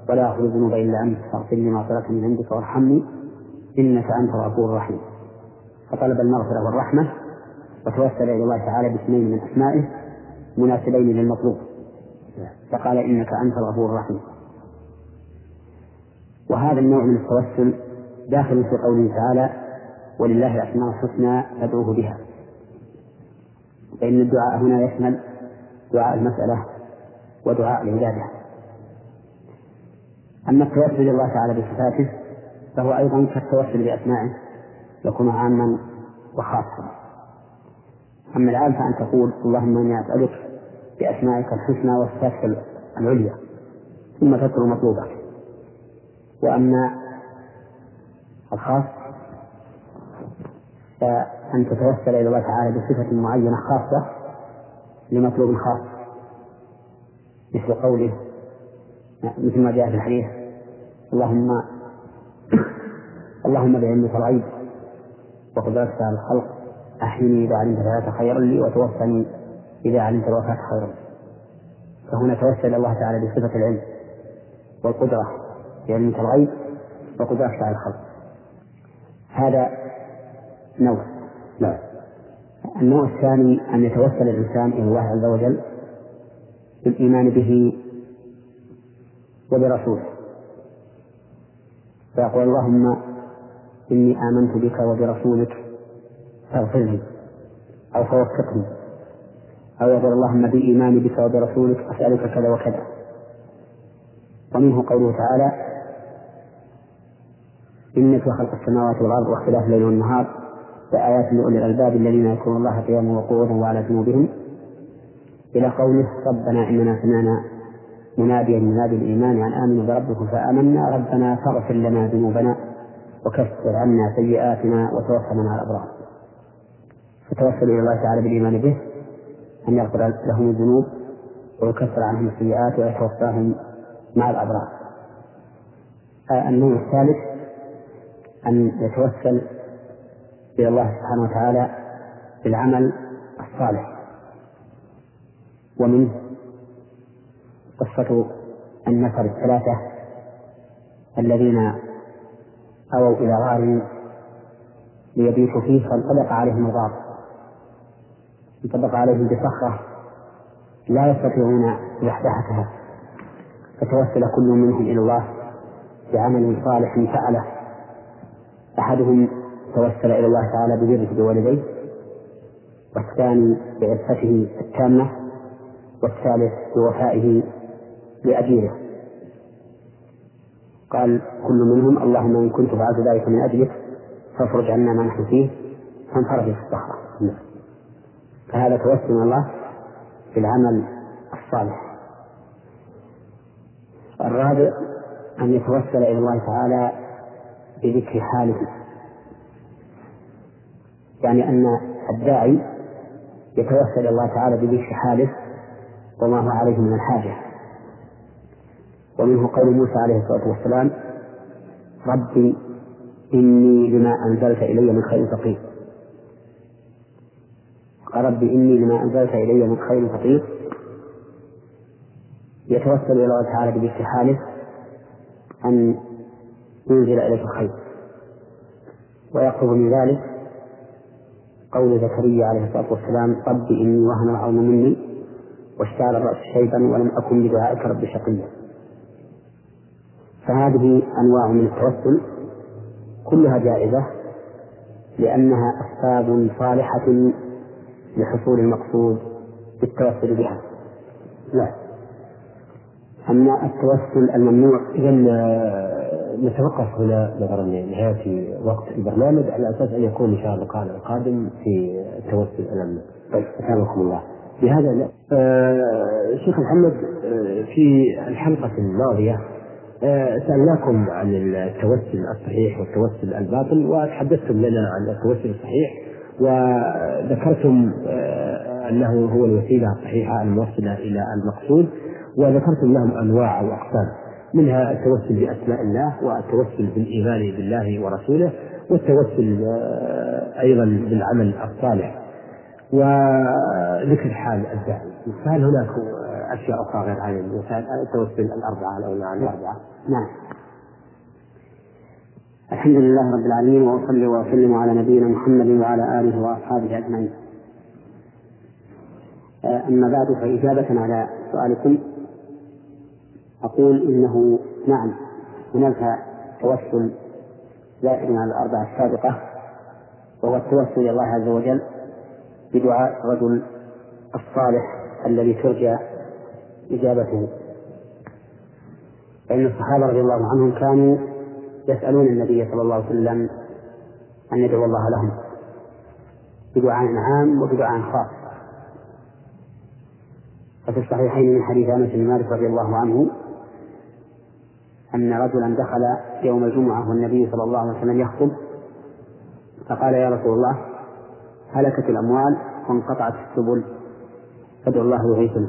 ولا 0.09 0.29
أغفر 0.31 0.45
الذنوب 0.45 0.73
إلا 0.73 1.03
أنت 1.03 1.19
فاغفر 1.33 1.57
لي 1.57 1.71
مغفرة 1.71 2.13
من 2.13 2.25
عندك 2.25 2.53
وارحمني. 2.53 3.05
إنك 3.79 4.05
أنت 4.21 4.35
الغفور 4.35 4.71
الرحيم. 4.71 5.01
فطلب 5.91 6.21
المغفرة 6.21 6.65
والرحمة 6.65 7.13
وتوسل 7.87 8.23
إلى 8.23 8.43
الله 8.45 8.59
تعالى 8.59 8.89
باسمين 8.89 9.31
من 9.31 9.41
أسمائه 9.41 9.89
مناسبين 10.57 11.17
للمطلوب 11.17 11.57
فقال 12.73 12.99
إنك 12.99 13.29
أنت 13.45 13.57
الغفور 13.59 13.91
الرحيم. 13.91 14.21
وهذا 16.51 16.81
النوع 16.81 17.05
من 17.05 17.17
التوسل 17.17 17.75
داخل 18.29 18.65
في 18.65 18.77
قوله 18.77 19.15
تعالى 19.15 19.51
ولله 20.19 20.55
الأسماء 20.63 20.89
الحسنى 20.89 21.43
فادعوه 21.61 21.95
بها. 21.95 22.19
فإن 24.01 24.21
الدعاء 24.21 24.57
هنا 24.57 24.83
يشمل 24.83 25.21
دعاء 25.93 26.15
المسألة 26.15 26.67
ودعاء 27.47 27.83
العبادة. 27.83 28.25
أما 30.49 30.65
التوسل 30.65 30.95
إلى 30.95 31.11
الله 31.11 31.29
تعالى 31.35 31.55
بصفاته 31.55 32.22
فهو 32.77 32.93
أيضا 32.97 33.27
كالتوسل 33.35 33.85
بأسمائه 33.85 34.35
يكون 35.05 35.29
عاما 35.29 35.79
وخاصا. 36.35 36.91
أما 38.37 38.51
الآن 38.51 38.73
فأن 38.73 38.95
تقول 39.07 39.33
اللهم 39.45 39.79
إني 39.79 40.01
أسألك 40.01 40.31
بأسمائك 41.01 41.47
الحسنى 41.53 41.97
وصفاتك 41.99 42.59
العليا 42.99 43.35
ثم 44.21 44.37
تذكر 44.37 44.67
مطلوبك. 44.67 45.17
وأما 46.43 46.91
الخاص 48.53 48.85
فأن 51.01 51.67
تتوسل 51.67 52.09
إلى 52.15 52.29
الله 52.29 52.41
تعالى 52.41 52.79
بصفة 52.79 53.13
معينة 53.15 53.57
خاصة 53.57 54.07
لمطلوب 55.11 55.57
خاص 55.57 55.81
مثل 57.55 57.75
قوله 57.75 58.17
مثل 59.39 59.61
ما 59.61 59.71
جاء 59.71 59.89
في 59.91 59.95
الحديث 59.95 60.27
اللهم 61.13 61.63
اللهم 63.47 63.81
بعلمك 63.81 64.15
الغيب 64.15 64.43
وقدرتك 65.57 66.03
على 66.03 66.15
الخلق 66.15 66.45
أحيني 67.03 67.45
إذا 67.47 67.57
علمت 67.57 67.79
الحياة 67.79 68.19
خيرا 68.19 68.41
لي 68.41 68.61
وتوفني 68.61 69.27
إذا 69.85 70.01
علمت 70.01 70.29
الوفاة 70.29 70.57
خيرا. 70.71 70.95
فهنا 72.13 72.35
توسل 72.35 72.75
الله 72.75 72.95
تعالى 72.95 73.27
بصفة 73.27 73.57
العلم 73.57 73.81
والقدرة 74.85 75.29
بعلمك 75.89 76.19
الغيب 76.19 76.49
وقدرتك 77.21 77.63
على 77.63 77.77
الخلق. 77.77 78.01
هذا 79.35 79.71
نوع. 80.81 81.05
لا 81.61 81.79
النوع 82.81 83.05
الثاني 83.05 83.61
أن 83.75 83.85
يتوسل 83.85 84.29
الإنسان 84.29 84.73
إلى 84.73 84.83
الله 84.83 85.01
عز 85.01 85.25
وجل 85.25 85.61
بالإيمان 86.85 87.31
به 87.31 87.79
وبرسوله. 89.53 90.03
فيقول 92.15 92.43
اللهم 92.43 92.97
إني 93.91 94.17
آمنت 94.29 94.57
بك 94.57 94.81
وبرسولك 94.81 95.53
فاغفر 96.53 96.79
لي 96.79 97.01
أو 97.97 98.05
فوفقني. 98.05 98.65
أو 99.83 99.89
يقول 99.89 100.13
اللهم 100.13 100.51
بإيماني 100.51 101.01
بك 101.01 101.19
وبرسولك 101.19 101.79
أسألك 101.79 102.35
كذا 102.35 102.51
وكذا. 102.51 102.83
ومنه 104.55 104.85
قوله 104.89 105.13
تعالى 105.17 105.53
إن 107.97 108.21
في 108.21 108.31
خلق 108.31 108.55
السماوات 108.61 109.03
والأرض 109.03 109.29
واختلاف 109.29 109.65
الليل 109.65 109.85
والنهار 109.85 110.27
لآيات 110.93 111.33
لأولي 111.33 111.59
الألباب 111.59 111.97
الذين 111.97 112.27
يذكرون 112.27 112.57
الله 112.57 112.81
قياما 112.81 113.19
وقعودا 113.19 113.55
وعلى 113.55 113.83
جنوبهم 113.83 114.29
إلى 115.57 115.69
قوله 115.69 116.07
ربنا 116.27 116.69
إننا 116.69 117.03
سمعنا 117.03 117.45
مناديا 118.19 118.59
ينادي 118.59 118.97
الإيمان 118.97 119.43
أن 119.43 119.53
آمنوا 119.53 119.87
بربكم 119.87 120.27
فآمنا 120.27 120.91
ربنا 120.97 121.37
فاغفر 121.45 121.75
لنا 121.75 122.07
ذنوبنا. 122.07 122.57
وكفر 123.27 123.77
عنا 123.77 124.13
سيئاتنا 124.17 124.91
وتوفنا 124.93 125.43
مع 125.43 125.55
الأبرار. 125.55 125.89
فتوسل 127.31 127.71
إلى 127.71 127.81
الله 127.81 128.03
تعالى 128.03 128.23
بالإيمان 128.23 128.61
به 128.61 128.77
أن 129.69 129.75
يغفر 129.79 129.99
لهم 130.27 130.51
الذنوب 130.51 130.85
ويكفر 131.63 132.03
عنهم 132.03 132.29
السيئات 132.29 132.79
ويتوفاهم 132.79 133.55
مع 134.17 134.31
الأبرار. 134.31 134.69
آه، 136.31 136.49
النوع 136.49 136.73
الثالث 136.73 137.17
أن 138.47 138.73
يتوسل 138.81 139.43
إلى 140.59 140.69
الله 140.69 140.91
سبحانه 140.99 141.23
وتعالى 141.23 141.71
بالعمل 142.45 142.93
الصالح. 143.41 143.93
ومنه 145.81 146.11
قصة 147.81 148.27
النفر 148.89 149.25
الثلاثة 149.25 149.79
الذين 151.19 151.73
أووا 152.95 153.17
إلى 153.17 153.35
غار 153.35 153.83
ليبيتوا 155.17 155.61
فيه 155.61 155.89
فانطبق 155.89 156.33
عليهم 156.33 156.67
الغار 156.67 156.93
انطبق 158.65 158.95
عليهم 158.95 159.27
بصخرة 159.27 159.81
لا 160.89 161.07
يستطيعون 161.11 161.77
زحزحتها 162.03 162.69
فتوسل 163.81 164.31
كل 164.37 164.49
منهم 164.49 164.83
إلى 164.83 164.99
الله 164.99 165.25
بعمل 166.13 166.63
صالح 166.65 166.95
فعله. 166.95 167.45
أحدهم 168.79 169.29
توسل 169.75 170.13
إلى 170.13 170.27
الله 170.27 170.53
تعالى 170.53 170.77
ببره 170.77 171.15
بوالديه 171.15 171.63
والثاني 172.97 173.57
بعفته 173.81 174.49
التامة 174.61 175.11
والثالث 176.03 176.53
بوفائه 176.77 177.43
لأجيره. 178.25 178.77
قال 180.93 181.23
كل 181.49 181.55
منهم 181.55 182.03
اللهم 182.03 182.37
إن 182.37 182.51
كنت 182.51 182.71
فعلت 182.71 182.99
ذلك 183.09 183.29
من 183.29 183.41
أجلك 183.43 183.71
فافرج 184.39 184.71
عنا 184.71 184.93
ما 184.93 185.03
نحن 185.03 185.25
فيه 185.25 185.51
فانفرج 186.15 186.45
في 186.45 186.61
الصخرة. 186.61 186.99
فهذا 188.53 188.77
توسل 188.77 189.13
الله 189.13 189.51
بالعمل 190.35 190.85
الصالح. 191.33 191.97
الرابع 194.21 194.73
أن 195.41 195.53
يتوسل 195.53 195.97
إلى 195.97 196.19
الله 196.19 196.47
تعالى 196.47 196.93
بذكر 197.83 198.21
حاله. 198.21 198.69
يعني 201.23 201.49
أن 201.49 201.65
الداعي 202.11 202.59
يتوسل 203.57 204.01
إلى 204.01 204.09
الله 204.09 204.27
تعالى 204.27 204.57
بذكر 204.57 204.95
حاله. 204.95 205.31
وما 206.23 206.41
هو 206.41 206.51
عليه 206.51 206.79
من 206.79 206.95
الحاجة. 206.95 207.52
ومنه 209.19 209.49
قول 209.53 209.71
موسى 209.71 209.93
عليه 210.05 210.23
الصلاة 210.23 210.49
والسلام 210.49 210.91
ربي 212.07 212.57
إني 213.35 213.91
لما 213.91 214.15
أنزلت 214.27 214.59
إلي 214.63 214.93
من 214.93 215.03
خير 215.03 215.27
فقير. 215.27 215.59
قال 218.13 218.25
ربي 218.25 218.55
إني 218.55 218.79
لما 218.79 219.03
أنزلت 219.03 219.31
إلي 219.31 219.67
من 219.69 219.77
خير 219.89 220.09
فقير. 220.09 220.45
يتوسل 222.69 223.13
إلى 223.13 223.25
الله 223.25 223.43
تعالى 223.43 223.73
بذكر 223.73 224.05
حاله 224.05 224.39
أن 225.65 225.97
ينزل 226.91 227.19
إليك 227.19 227.41
الخير. 227.41 227.71
ويقرب 229.35 229.69
من 229.69 229.95
ذلك 229.95 230.21
قول 231.73 232.01
زكريا 232.01 232.47
عليه 232.47 232.65
الصلاة 232.65 232.93
والسلام 232.93 233.37
رب 233.49 233.71
إني 233.71 234.07
وهن 234.07 234.29
العظم 234.31 234.55
مني 234.55 234.97
واشتعل 235.81 236.17
الرأس 236.17 236.37
شيبا 236.55 236.93
ولم 236.93 237.11
أكن 237.17 237.49
بدعائك 237.49 237.79
رب 237.79 238.05
شقيا. 238.05 238.62
فهذه 240.47 241.03
أنواع 241.19 241.47
من 241.49 241.67
التوسل 241.67 242.21
كلها 243.25 243.59
جائزة 243.59 244.07
لأنها 245.19 245.73
أسباب 245.81 246.51
صالحة 246.59 247.07
لحصول 248.17 248.61
المقصود 248.61 249.19
بالتوسل 249.81 250.35
بها 250.35 250.61
لا 251.55 251.69
أما 253.31 253.67
التوسل 253.67 254.31
الممنوع 254.35 254.81
إذا 254.95 255.27
آه، 255.31 256.37
نتوقف 256.37 256.95
هنا 256.99 257.35
نظرا 257.41 257.63
لنهاية 257.63 258.59
وقت 258.65 258.89
البرنامج 258.97 259.51
على 259.51 259.71
أساس 259.71 259.91
أن 259.93 260.03
يكون 260.03 260.31
إن 260.31 260.37
شاء 260.37 260.47
الله 260.47 260.55
اللقاء 260.63 260.83
القادم 260.83 261.51
في 261.65 262.03
التوسل 262.19 262.69
الممنوع. 262.73 263.03
طيب 263.33 263.45
أسامحكم 263.61 264.01
الله. 264.01 264.21
بهذا 264.63 265.09
آه 265.33 266.37
شيخ 266.45 266.59
محمد 266.59 266.93
آه 267.25 267.63
في 267.75 268.15
الحلقة 268.29 268.71
الماضية 268.79 269.41
سألناكم 270.47 271.11
عن 271.11 271.35
التوسل 271.35 272.25
الصحيح 272.37 272.79
والتوسل 272.79 273.35
الباطل 273.35 273.87
وتحدثتم 273.87 274.55
لنا 274.55 274.89
عن 274.95 275.15
التوسل 275.15 275.51
الصحيح 275.51 275.91
وذكرتم 276.41 277.93
آه 278.07 278.73
أنه 278.89 279.33
هو 279.33 279.45
الوسيلة 279.45 279.93
الصحيحة 279.93 280.43
الموصلة 280.43 280.95
إلى 280.95 281.25
المقصود 281.37 281.89
وذكرتم 282.39 282.93
لهم 282.93 283.19
أنواع 283.19 283.63
وأقسام 283.63 284.09
منها 284.55 284.93
التوسل 284.93 285.35
بأسماء 285.35 285.81
الله 285.81 286.25
والتوسل 286.25 286.87
بالإيمان 286.95 287.41
بالله 287.41 288.05
ورسوله 288.05 288.53
والتوسل 288.91 289.65
آه، 289.65 290.61
أيضا 290.61 290.85
بالعمل 290.85 291.55
الصالح 291.65 292.19
وذكر 292.93 294.31
حال 294.31 294.67
الداعي 294.67 295.13
فهل 295.45 295.65
هناك 295.65 295.89
أشياء 296.53 296.83
أخرى 296.83 297.03
غير 297.03 297.17
هذه 297.23 297.41
التوسل 298.03 298.43
الأربعة 298.43 299.07
أو 299.07 299.13
الانواع 299.13 299.35
الأربعة؟ 299.35 299.77
نعم. 300.09 300.27
الحمد 302.73 302.97
لله 302.97 303.33
رب 303.33 303.47
العالمين 303.47 303.83
وأصلي 303.83 304.27
وأسلم 304.27 304.75
على 304.75 304.95
نبينا 304.95 305.27
محمد 305.29 305.67
وعلى 305.67 306.21
آله 306.21 306.43
وأصحابه 306.43 306.99
أجمعين. 306.99 307.31
آه، 309.65 309.89
أما 309.89 310.09
بعد 310.09 310.33
فإجابة 310.33 311.01
على 311.01 311.29
سؤالكم 311.53 311.99
أقول 313.65 314.03
إنه 314.03 314.59
نعم 314.87 315.15
هناك 315.75 316.19
توسل 316.61 317.11
زائد 318.03 318.31
على 318.37 318.51
الأربعة 318.51 318.93
السابقة 318.93 319.43
وهو 320.43 320.57
التوسل 320.57 321.01
إلى 321.01 321.11
الله 321.11 321.25
عز 321.27 321.49
وجل 321.49 321.81
بدعاء 322.75 323.21
الرجل 323.25 323.63
الصالح 324.35 325.05
الذي 325.27 325.55
ترجى 325.55 325.97
إجابته 326.91 327.49
فإن 329.53 329.67
الصحابة 329.67 330.07
رضي 330.07 330.21
الله 330.21 330.51
عنهم 330.51 330.73
كانوا 330.73 331.17
يسألون 331.89 332.27
النبي 332.27 332.71
صلى 332.71 332.83
الله 332.83 332.95
عليه 332.95 333.07
وسلم 333.07 333.51
أن 334.53 334.59
يدعو 334.59 334.85
الله 334.85 335.11
لهم 335.11 335.31
بدعاء 336.77 337.17
عام 337.17 337.63
وبدعاء 337.63 338.01
خاص. 338.01 338.31
ففي 340.87 341.01
الصحيحين 341.01 341.55
من 341.55 341.63
حديث 341.63 341.89
أنس 341.89 342.13
بن 342.13 342.29
مالك 342.29 342.53
رضي 342.53 342.67
الله 342.67 342.97
عنه 342.97 343.31
أن 345.15 345.33
رجلا 345.33 345.77
دخل 345.77 346.03
يوم 346.47 346.65
الجمعة 346.65 347.09
والنبي 347.09 347.51
صلى 347.51 347.63
الله 347.63 347.79
عليه 347.79 347.99
وسلم 347.99 348.21
يخطب 348.21 348.51
فقال 349.89 350.15
يا 350.15 350.31
رسول 350.31 350.53
الله 350.53 350.79
هلكت 351.73 352.11
الأموال 352.11 352.57
وانقطعت 352.89 353.35
السبل 353.35 353.85
فادعو 354.85 355.03
الله 355.03 355.37
يغيثنا 355.37 355.69